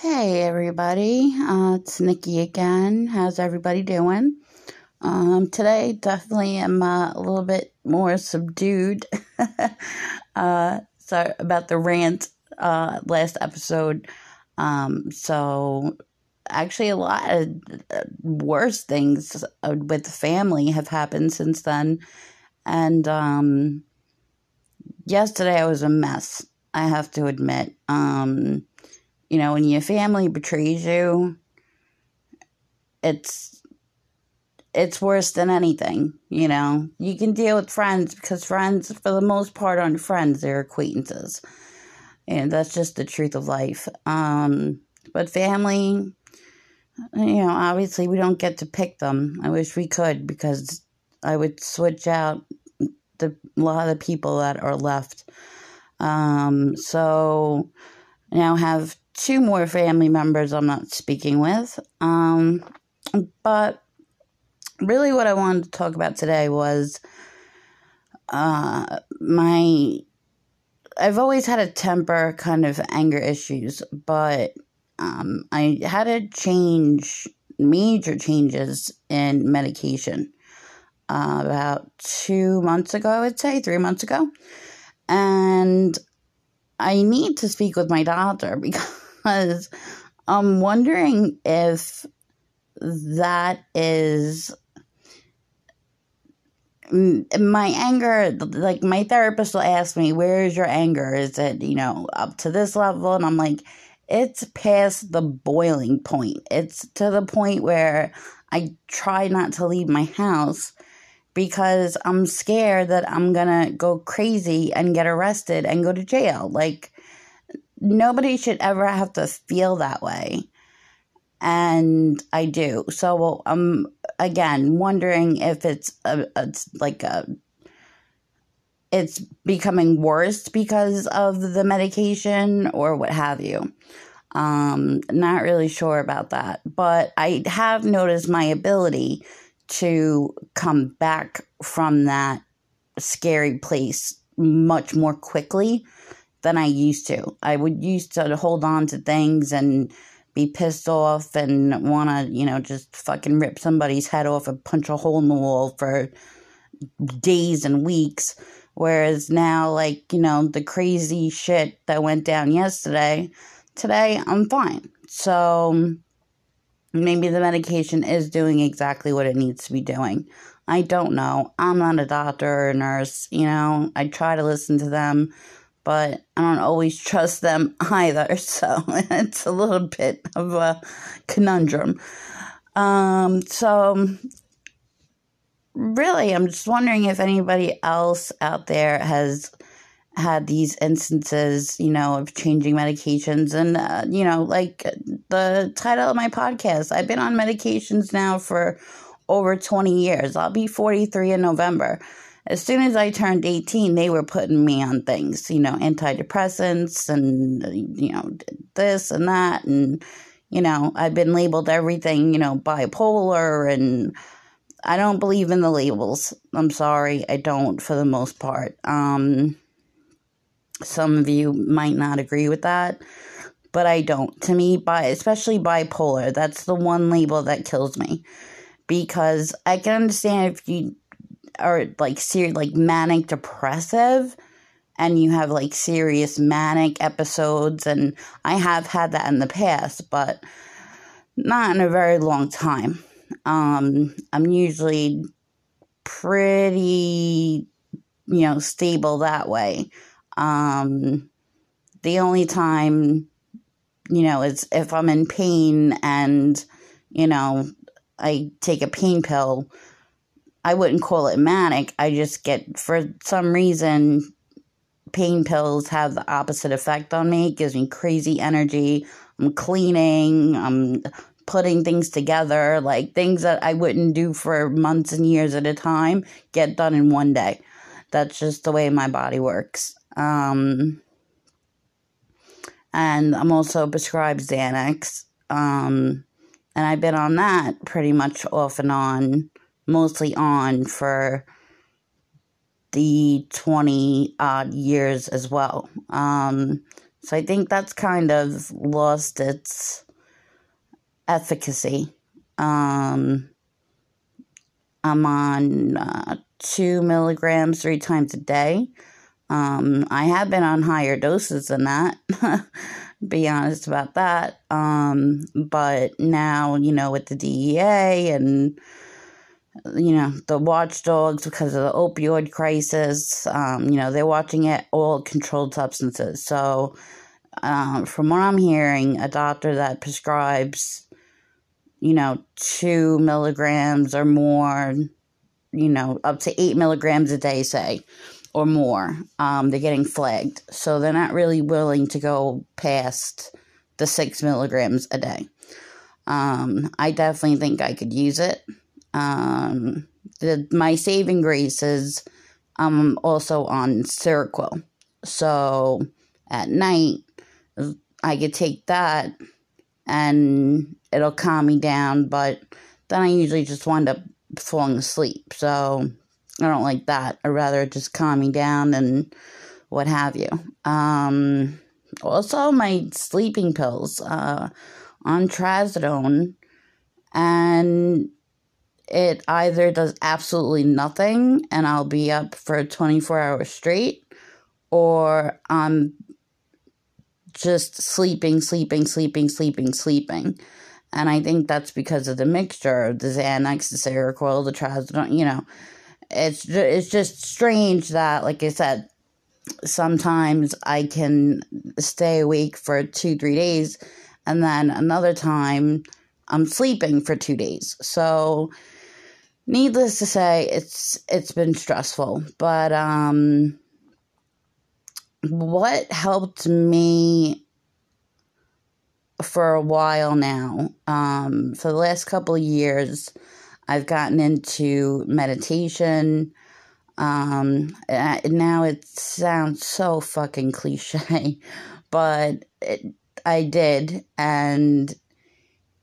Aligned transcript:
Hey 0.00 0.42
everybody, 0.42 1.34
uh, 1.40 1.78
it's 1.80 2.00
Nikki 2.00 2.38
again. 2.38 3.08
How's 3.08 3.40
everybody 3.40 3.82
doing? 3.82 4.36
Um, 5.00 5.50
today 5.50 5.94
definitely 5.94 6.58
am 6.58 6.80
uh, 6.84 7.12
a 7.14 7.18
little 7.18 7.42
bit 7.42 7.74
more 7.82 8.16
subdued. 8.16 9.06
uh, 10.36 10.80
sorry 10.98 11.32
about 11.40 11.66
the 11.66 11.78
rant 11.78 12.28
uh, 12.58 13.00
last 13.06 13.38
episode. 13.40 14.06
Um, 14.56 15.10
so 15.10 15.96
actually 16.48 16.90
a 16.90 16.96
lot 16.96 17.28
of 17.28 17.48
uh, 17.90 18.04
worse 18.22 18.84
things 18.84 19.44
uh, 19.64 19.74
with 19.76 20.04
the 20.04 20.10
family 20.10 20.70
have 20.70 20.86
happened 20.86 21.32
since 21.32 21.62
then, 21.62 21.98
and 22.64 23.08
um, 23.08 23.82
yesterday 25.06 25.60
I 25.60 25.66
was 25.66 25.82
a 25.82 25.88
mess. 25.88 26.46
I 26.72 26.86
have 26.86 27.10
to 27.12 27.26
admit. 27.26 27.74
Um, 27.88 28.67
you 29.30 29.38
know, 29.38 29.54
when 29.54 29.64
your 29.64 29.80
family 29.80 30.28
betrays 30.28 30.84
you, 30.86 31.36
it's 33.02 33.62
it's 34.74 35.02
worse 35.02 35.32
than 35.32 35.50
anything, 35.50 36.14
you 36.28 36.48
know. 36.48 36.88
You 36.98 37.16
can 37.16 37.32
deal 37.32 37.56
with 37.56 37.70
friends 37.70 38.14
because 38.14 38.44
friends 38.44 38.92
for 38.92 39.12
the 39.12 39.20
most 39.20 39.54
part 39.54 39.78
aren't 39.78 40.00
friends, 40.00 40.40
they're 40.40 40.60
acquaintances. 40.60 41.42
And 42.26 42.52
that's 42.52 42.74
just 42.74 42.96
the 42.96 43.04
truth 43.04 43.34
of 43.34 43.48
life. 43.48 43.88
Um, 44.04 44.80
but 45.14 45.30
family, 45.30 46.12
you 47.14 47.42
know, 47.42 47.48
obviously 47.48 48.06
we 48.06 48.18
don't 48.18 48.38
get 48.38 48.58
to 48.58 48.66
pick 48.66 48.98
them. 48.98 49.40
I 49.42 49.50
wish 49.50 49.76
we 49.76 49.86
could 49.86 50.26
because 50.26 50.82
I 51.22 51.36
would 51.36 51.62
switch 51.62 52.06
out 52.06 52.44
the 53.18 53.34
a 53.56 53.60
lot 53.60 53.88
of 53.88 53.98
the 53.98 54.04
people 54.04 54.38
that 54.38 54.62
are 54.62 54.76
left. 54.76 55.24
Um, 55.98 56.76
so 56.76 57.70
now 58.30 58.56
have 58.56 58.96
two 59.18 59.40
more 59.40 59.66
family 59.66 60.08
members 60.08 60.52
I'm 60.52 60.66
not 60.66 60.88
speaking 60.88 61.40
with. 61.40 61.78
Um, 62.00 62.64
but 63.42 63.82
really, 64.80 65.12
what 65.12 65.26
I 65.26 65.34
wanted 65.34 65.64
to 65.64 65.70
talk 65.70 65.94
about 65.94 66.16
today 66.16 66.48
was 66.48 67.00
uh, 68.32 69.00
my. 69.20 69.98
I've 71.00 71.18
always 71.18 71.46
had 71.46 71.60
a 71.60 71.70
temper, 71.70 72.34
kind 72.38 72.66
of 72.66 72.80
anger 72.90 73.18
issues, 73.18 73.82
but 73.92 74.52
um, 74.98 75.44
I 75.52 75.78
had 75.84 76.04
to 76.04 76.28
change 76.28 77.28
major 77.56 78.16
changes 78.16 78.92
in 79.08 79.50
medication 79.50 80.32
uh, 81.08 81.42
about 81.44 81.90
two 81.98 82.60
months 82.62 82.94
ago, 82.94 83.08
I 83.08 83.20
would 83.20 83.38
say, 83.38 83.60
three 83.60 83.78
months 83.78 84.02
ago. 84.02 84.28
And 85.08 85.96
I 86.80 87.02
need 87.02 87.38
to 87.38 87.48
speak 87.48 87.76
with 87.76 87.90
my 87.90 88.02
doctor 88.02 88.56
because 88.60 88.97
I'm 90.26 90.60
wondering 90.60 91.38
if 91.44 92.06
that 92.80 93.60
is 93.74 94.54
my 96.90 97.72
anger 97.76 98.34
like 98.40 98.82
my 98.82 99.04
therapist 99.04 99.52
will 99.52 99.60
ask 99.60 99.96
me 99.96 100.12
where 100.12 100.44
is 100.44 100.56
your 100.56 100.66
anger? 100.66 101.14
Is 101.14 101.38
it 101.38 101.62
you 101.62 101.74
know 101.74 102.08
up 102.12 102.38
to 102.38 102.50
this 102.50 102.74
level? 102.76 103.14
And 103.14 103.26
i'm 103.26 103.36
like 103.36 103.60
it's 104.08 104.44
past 104.54 105.12
the 105.12 105.20
boiling 105.20 106.00
point. 106.00 106.38
It's 106.50 106.88
to 106.94 107.10
the 107.10 107.26
point 107.26 107.62
where 107.62 108.12
i 108.52 108.74
try 108.86 109.28
not 109.28 109.52
to 109.54 109.66
leave 109.66 109.88
my 109.88 110.04
house 110.04 110.72
because 111.38 111.96
I'm 112.04 112.26
scared 112.26 112.88
that 112.88 113.08
I'm 113.08 113.32
gonna 113.32 113.70
go 113.70 114.00
crazy 114.00 114.72
and 114.72 114.92
get 114.92 115.06
arrested 115.06 115.64
and 115.64 115.84
go 115.84 115.92
to 115.92 116.04
jail. 116.04 116.50
Like, 116.50 116.90
nobody 117.80 118.36
should 118.36 118.58
ever 118.60 118.86
have 118.86 119.12
to 119.14 119.26
feel 119.26 119.76
that 119.76 120.02
way. 120.02 120.42
And 121.40 122.22
I 122.32 122.46
do. 122.46 122.84
So 122.90 123.42
I'm 123.46 123.86
again 124.18 124.78
wondering 124.78 125.36
if 125.36 125.64
it's 125.64 125.92
a, 126.04 126.26
it's 126.36 126.68
like 126.80 127.02
a 127.02 127.26
it's 128.90 129.20
becoming 129.44 130.00
worse 130.00 130.48
because 130.48 131.06
of 131.08 131.40
the 131.40 131.64
medication 131.64 132.68
or 132.68 132.96
what 132.96 133.10
have 133.10 133.40
you. 133.40 133.72
Um, 134.32 135.00
not 135.10 135.42
really 135.42 135.68
sure 135.68 135.98
about 135.98 136.30
that, 136.30 136.60
but 136.64 137.12
I 137.16 137.42
have 137.46 137.84
noticed 137.84 138.28
my 138.28 138.44
ability 138.44 139.24
to 139.68 140.34
come 140.54 140.96
back 140.98 141.46
from 141.62 142.04
that 142.04 142.42
scary 142.98 143.58
place 143.58 144.18
much 144.36 144.94
more 144.94 145.14
quickly 145.14 145.84
than 146.42 146.56
I 146.56 146.66
used 146.66 147.06
to. 147.08 147.36
I 147.42 147.56
would 147.56 147.82
used 147.82 148.12
to 148.14 148.36
hold 148.36 148.64
on 148.64 148.86
to 148.88 148.98
things 148.98 149.52
and 149.52 149.92
be 150.34 150.46
pissed 150.46 150.88
off 150.88 151.34
and 151.34 151.88
want 151.88 152.10
to, 152.10 152.32
you 152.32 152.46
know, 152.46 152.60
just 152.60 152.94
fucking 152.94 153.40
rip 153.40 153.58
somebody's 153.58 154.06
head 154.06 154.26
off 154.26 154.46
and 154.46 154.62
punch 154.64 154.88
a 154.88 154.96
hole 154.96 155.18
in 155.18 155.28
the 155.28 155.34
wall 155.34 155.74
for 155.78 156.10
days 157.20 157.64
and 157.64 157.84
weeks. 157.84 158.36
Whereas 158.74 159.30
now, 159.30 159.70
like, 159.70 160.12
you 160.12 160.20
know, 160.20 160.46
the 160.46 160.62
crazy 160.62 161.30
shit 161.30 161.80
that 161.86 162.04
went 162.04 162.24
down 162.24 162.52
yesterday, 162.52 163.30
today 163.74 164.22
I'm 164.26 164.48
fine. 164.48 164.88
So, 165.08 165.96
maybe 166.92 167.28
the 167.28 167.40
medication 167.40 168.04
is 168.04 168.30
doing 168.30 168.60
exactly 168.60 169.12
what 169.12 169.26
it 169.26 169.36
needs 169.36 169.64
to 169.64 169.72
be 169.72 169.80
doing. 169.80 170.28
I 170.68 170.82
don't 170.82 171.14
know. 171.14 171.54
I'm 171.58 171.78
not 171.78 171.98
a 171.98 172.06
doctor 172.06 172.46
or 172.46 172.70
a 172.70 172.74
nurse, 172.74 173.26
you 173.30 173.46
know. 173.46 173.90
I 173.96 174.06
try 174.08 174.36
to 174.36 174.44
listen 174.44 174.78
to 174.78 174.90
them, 174.90 175.32
but 175.88 176.22
I 176.36 176.42
don't 176.42 176.58
always 176.58 177.02
trust 177.02 177.40
them 177.40 177.74
either. 177.80 178.36
So 178.36 178.84
it's 178.88 179.46
a 179.46 179.50
little 179.50 179.88
bit 179.88 180.20
of 180.36 180.52
a 180.52 180.82
conundrum. 181.28 181.98
Um, 182.76 183.40
so 183.40 184.06
really, 185.72 186.34
I'm 186.34 186.46
just 186.46 186.68
wondering 186.68 187.06
if 187.06 187.20
anybody 187.20 187.82
else 187.82 188.32
out 188.42 188.66
there 188.66 188.98
has 188.98 189.50
had 190.14 190.46
these 190.46 190.76
instances, 190.82 191.80
you 191.80 191.88
know, 191.88 192.18
of 192.18 192.34
changing 192.34 192.74
medications. 192.74 193.54
And, 193.54 193.78
uh, 193.78 194.04
you 194.10 194.24
know, 194.24 194.42
like 194.42 194.82
the 195.30 195.72
title 195.74 196.10
of 196.10 196.16
my 196.16 196.28
podcast, 196.28 196.92
I've 196.92 197.08
been 197.08 197.18
on 197.18 197.34
medications 197.34 198.12
now 198.12 198.38
for 198.38 198.78
over 199.30 199.56
20 199.56 199.98
years. 199.98 200.36
I'll 200.36 200.50
be 200.50 200.66
43 200.66 201.32
in 201.32 201.40
November. 201.40 201.98
As 202.48 202.62
soon 202.62 202.82
as 202.82 202.96
I 202.96 203.10
turned 203.10 203.44
18, 203.44 203.94
they 203.94 204.10
were 204.10 204.24
putting 204.24 204.64
me 204.64 204.82
on 204.82 205.02
things, 205.02 205.50
you 205.50 205.60
know, 205.60 205.74
antidepressants 205.74 207.08
and, 207.08 207.62
you 208.00 208.12
know, 208.12 208.30
this 208.74 209.10
and 209.10 209.28
that. 209.28 209.64
And, 209.64 210.02
you 210.50 210.62
know, 210.62 210.90
I've 210.96 211.14
been 211.14 211.34
labeled 211.34 211.68
everything, 211.68 212.32
you 212.32 212.40
know, 212.40 212.56
bipolar 212.56 213.72
and. 213.72 214.16
I 214.84 214.96
don't 214.96 215.18
believe 215.18 215.50
in 215.50 215.60
the 215.60 215.72
labels. 215.72 216.32
I'm 216.54 216.70
sorry, 216.70 217.24
I 217.28 217.36
don't 217.36 217.82
for 217.82 217.96
the 217.96 218.04
most 218.04 218.38
part. 218.38 218.78
Um, 218.84 219.56
some 220.82 221.18
of 221.18 221.28
you 221.28 221.52
might 221.52 221.96
not 221.96 222.20
agree 222.20 222.48
with 222.48 222.62
that, 222.62 223.02
but 223.72 223.86
I 223.86 224.02
don't. 224.02 224.40
To 224.42 224.54
me, 224.54 224.76
by 224.76 225.06
especially 225.06 225.58
bipolar, 225.58 226.32
that's 226.32 226.64
the 226.64 226.76
one 226.76 227.10
label 227.10 227.42
that 227.42 227.64
kills 227.64 227.98
me 227.98 228.24
because 228.86 229.54
I 229.66 229.78
can 229.78 230.02
understand 230.02 230.54
if 230.54 230.68
you 230.68 230.94
are 231.58 231.86
like 231.98 232.18
serious, 232.18 232.54
like 232.54 232.74
manic 232.74 233.28
depressive, 233.28 234.36
and 234.98 235.22
you 235.22 235.30
have 235.30 235.50
like 235.50 235.74
serious 235.74 236.38
manic 236.38 237.02
episodes, 237.02 237.86
and 237.86 238.16
I 238.44 238.54
have 238.54 238.86
had 238.86 239.12
that 239.12 239.28
in 239.28 239.38
the 239.38 239.46
past, 239.46 240.10
but 240.10 240.42
not 241.36 241.74
in 241.74 241.80
a 241.80 241.88
very 241.88 242.18
long 242.18 242.48
time. 242.48 243.02
Um, 243.44 244.14
I'm 244.32 244.46
usually 244.46 245.24
pretty, 246.04 247.66
you 248.26 248.40
know, 248.40 248.58
stable 248.58 249.18
that 249.18 249.48
way. 249.48 249.90
Um, 250.36 251.30
the 252.02 252.20
only 252.20 252.46
time, 252.46 253.28
you 254.08 254.22
know, 254.22 254.42
is 254.42 254.66
if 254.72 254.92
I'm 254.92 255.08
in 255.08 255.26
pain 255.26 255.98
and, 256.02 256.64
you 257.10 257.26
know, 257.26 257.70
I 258.18 258.50
take 258.60 258.82
a 258.82 258.88
pain 258.88 259.22
pill. 259.22 259.70
I 260.68 260.74
wouldn't 260.74 261.00
call 261.00 261.28
it 261.28 261.38
manic. 261.38 261.94
I 261.98 262.10
just 262.10 262.44
get, 262.44 262.78
for 262.78 263.08
some 263.24 263.54
reason, 263.54 264.20
pain 265.12 265.42
pills 265.42 265.88
have 265.88 266.14
the 266.14 266.30
opposite 266.30 266.72
effect 266.72 267.14
on 267.14 267.30
me. 267.30 267.48
It 267.48 267.56
gives 267.56 267.74
me 267.74 267.86
crazy 267.86 268.38
energy. 268.38 269.06
I'm 269.38 269.54
cleaning. 269.54 270.56
I'm 270.56 271.04
putting 271.46 271.84
things 271.84 272.10
together, 272.10 272.82
like 272.82 273.14
things 273.14 273.40
that 273.40 273.64
I 273.64 273.72
wouldn't 273.72 274.14
do 274.14 274.34
for 274.34 274.68
months 274.68 275.14
and 275.14 275.24
years 275.24 275.54
at 275.54 275.66
a 275.66 275.72
time, 275.72 276.26
get 276.52 276.76
done 276.76 276.94
in 276.94 277.08
one 277.08 277.32
day. 277.32 277.62
That's 278.10 278.38
just 278.38 278.64
the 278.64 278.72
way 278.72 278.90
my 278.90 279.08
body 279.08 279.40
works. 279.40 279.94
Um, 280.18 281.00
and 282.92 283.34
I'm 283.34 283.52
also 283.52 283.86
prescribed 283.86 284.40
Xanax. 284.40 285.24
Um, 285.48 286.24
and 286.76 286.86
I've 286.86 287.00
been 287.00 287.14
on 287.14 287.36
that 287.36 287.82
pretty 287.86 288.12
much 288.12 288.44
off 288.52 288.78
and 288.78 288.92
on, 288.92 289.48
mostly 289.88 290.34
on 290.36 290.84
for 290.84 291.44
the 292.92 293.46
20 293.50 294.34
odd 294.38 294.72
years 294.72 295.28
as 295.28 295.50
well. 295.50 295.88
Um, 296.10 296.84
So 297.24 297.36
I 297.36 297.44
think 297.44 297.68
that's 297.68 297.92
kind 297.92 298.30
of 298.30 298.70
lost 298.70 299.40
its 299.40 300.04
efficacy. 301.26 302.14
Um, 302.56 303.50
I'm 305.04 305.26
on 305.26 305.96
uh, 305.96 306.36
two 306.58 307.02
milligrams 307.02 307.82
three 307.82 307.98
times 307.98 308.34
a 308.34 308.38
day. 308.38 308.88
Um, 309.50 310.06
I 310.10 310.24
have 310.24 310.48
been 310.48 310.62
on 310.62 310.82
higher 310.82 311.16
doses 311.16 311.68
than 311.68 311.84
that. 311.84 312.18
be 313.26 313.48
honest 313.48 313.86
about 313.86 314.14
that. 314.14 314.60
Um, 314.70 315.42
but 315.54 316.18
now, 316.20 316.76
you 316.76 316.92
know, 316.92 317.10
with 317.10 317.26
the 317.26 317.36
DEA 317.36 318.30
and 318.30 318.78
you 319.96 320.12
know 320.12 320.32
the 320.46 320.58
watchdogs 320.58 321.44
because 321.44 321.74
of 321.74 321.82
the 321.82 321.92
opioid 321.92 322.50
crisis, 322.50 323.46
um, 323.46 323.84
you 323.84 323.96
know 323.96 324.10
they're 324.10 324.26
watching 324.26 324.64
it 324.64 324.84
all 324.90 325.22
controlled 325.22 325.74
substances. 325.74 326.44
So, 326.44 326.96
um, 327.62 328.06
from 328.06 328.28
what 328.28 328.40
I'm 328.40 328.58
hearing, 328.58 329.20
a 329.20 329.28
doctor 329.28 329.74
that 329.76 330.00
prescribes, 330.00 331.06
you 332.00 332.14
know, 332.14 332.42
two 332.56 333.18
milligrams 333.18 334.14
or 334.14 334.24
more, 334.24 334.94
you 335.72 335.88
know, 335.88 336.20
up 336.24 336.40
to 336.40 336.60
eight 336.60 336.76
milligrams 336.76 337.30
a 337.30 337.38
day, 337.38 337.62
say 337.62 338.00
or 338.54 338.66
more, 338.66 339.16
um, 339.38 339.70
they're 339.70 339.80
getting 339.80 340.04
flagged. 340.04 340.62
So 340.70 340.98
they're 340.98 341.12
not 341.12 341.32
really 341.32 341.62
willing 341.62 342.06
to 342.08 342.18
go 342.18 342.64
past 342.76 343.54
the 343.98 344.06
six 344.06 344.42
milligrams 344.42 345.06
a 345.10 345.18
day. 345.18 345.48
Um, 346.26 346.90
I 346.98 347.10
definitely 347.10 347.58
think 347.58 347.80
I 347.80 347.94
could 347.94 348.12
use 348.12 348.38
it. 348.38 348.62
Um, 349.14 350.08
the, 350.40 350.68
my 350.70 350.94
saving 350.94 351.40
grace 351.42 351.82
is 351.82 352.24
I'm 352.76 353.18
also 353.24 353.64
on 353.64 354.02
Seroquel. 354.04 354.82
So 355.24 356.00
at 356.50 356.68
night, 356.68 357.18
I 358.22 358.36
could 358.36 358.54
take 358.54 358.86
that 358.86 359.34
and 360.06 360.96
it'll 361.12 361.32
calm 361.32 361.66
me 361.66 361.78
down, 361.78 362.28
but 362.28 362.60
then 363.08 363.22
I 363.22 363.28
usually 363.28 363.64
just 363.64 363.86
wind 363.86 364.08
up 364.08 364.18
falling 364.58 364.96
asleep. 364.96 365.52
So 365.52 366.10
I 366.60 366.66
don't 366.66 366.82
like 366.82 367.06
that. 367.06 367.38
I'd 367.44 367.48
rather 367.48 367.86
just 367.86 368.12
calm 368.12 368.40
me 368.40 368.50
down 368.50 368.94
and 368.94 369.34
what 369.88 370.06
have 370.06 370.36
you. 370.36 370.48
Um, 370.84 371.80
also, 372.22 372.72
my 372.72 373.06
sleeping 373.12 373.74
pills 373.74 374.20
uh, 374.20 374.70
on 375.24 375.48
trazodone, 375.48 376.54
and 377.34 378.30
it 379.10 379.42
either 379.48 379.90
does 379.90 380.14
absolutely 380.22 380.84
nothing 380.84 381.62
and 381.70 381.86
I'll 381.86 382.04
be 382.04 382.30
up 382.30 382.54
for 382.54 382.84
24 382.84 383.40
hours 383.40 383.70
straight, 383.70 384.24
or 384.90 385.60
I'm 385.68 386.14
just 387.52 388.00
sleeping, 388.00 388.60
sleeping, 388.60 389.06
sleeping, 389.06 389.48
sleeping, 389.48 389.92
sleeping. 389.92 390.58
And 391.12 391.28
I 391.30 391.40
think 391.40 391.68
that's 391.68 391.90
because 391.90 392.28
of 392.28 392.36
the 392.36 392.44
mixture 392.44 393.04
of 393.04 393.18
the 393.20 393.28
Xanax, 393.28 393.90
the 393.90 393.96
Seroquel, 393.96 394.64
the 394.64 394.72
trazodone, 394.72 395.36
you 395.36 395.44
know 395.44 395.64
it's 396.30 396.68
it's 396.68 397.08
just 397.08 397.44
strange 397.44 398.10
that, 398.10 398.44
like 398.44 398.62
I 398.62 398.68
said, 398.68 399.08
sometimes 399.84 400.74
I 400.84 401.04
can 401.04 401.60
stay 401.98 402.40
awake 402.40 402.76
for 402.76 403.02
two, 403.04 403.36
three 403.36 403.54
days, 403.54 403.98
and 404.46 404.62
then 404.62 404.90
another 404.90 405.34
time 405.34 406.02
I'm 406.48 406.66
sleeping 406.66 407.20
for 407.20 407.36
two 407.36 407.56
days. 407.56 407.96
So, 408.02 408.70
needless 409.68 410.18
to 410.18 410.26
say, 410.26 410.68
it's 410.72 411.22
it's 411.28 411.52
been 411.52 411.74
stressful. 411.74 412.42
But 412.58 412.92
um, 412.92 413.78
what 415.48 416.10
helped 416.10 416.66
me 416.66 417.64
for 419.42 419.74
a 419.74 419.80
while 419.80 420.34
now, 420.34 420.88
um, 421.06 421.74
for 421.74 421.92
the 421.92 421.98
last 421.98 422.24
couple 422.24 422.56
of 422.56 422.62
years 422.62 423.30
I've 423.86 424.06
gotten 424.06 424.40
into 424.40 425.24
meditation. 425.26 426.52
Um, 427.16 427.96
now 428.08 428.84
it 428.84 429.04
sounds 429.04 429.84
so 429.84 430.20
fucking 430.20 430.72
cliche, 430.72 431.58
but 432.10 432.64
it, 432.80 433.06
I 433.44 433.64
did, 433.64 434.24
and 434.36 435.12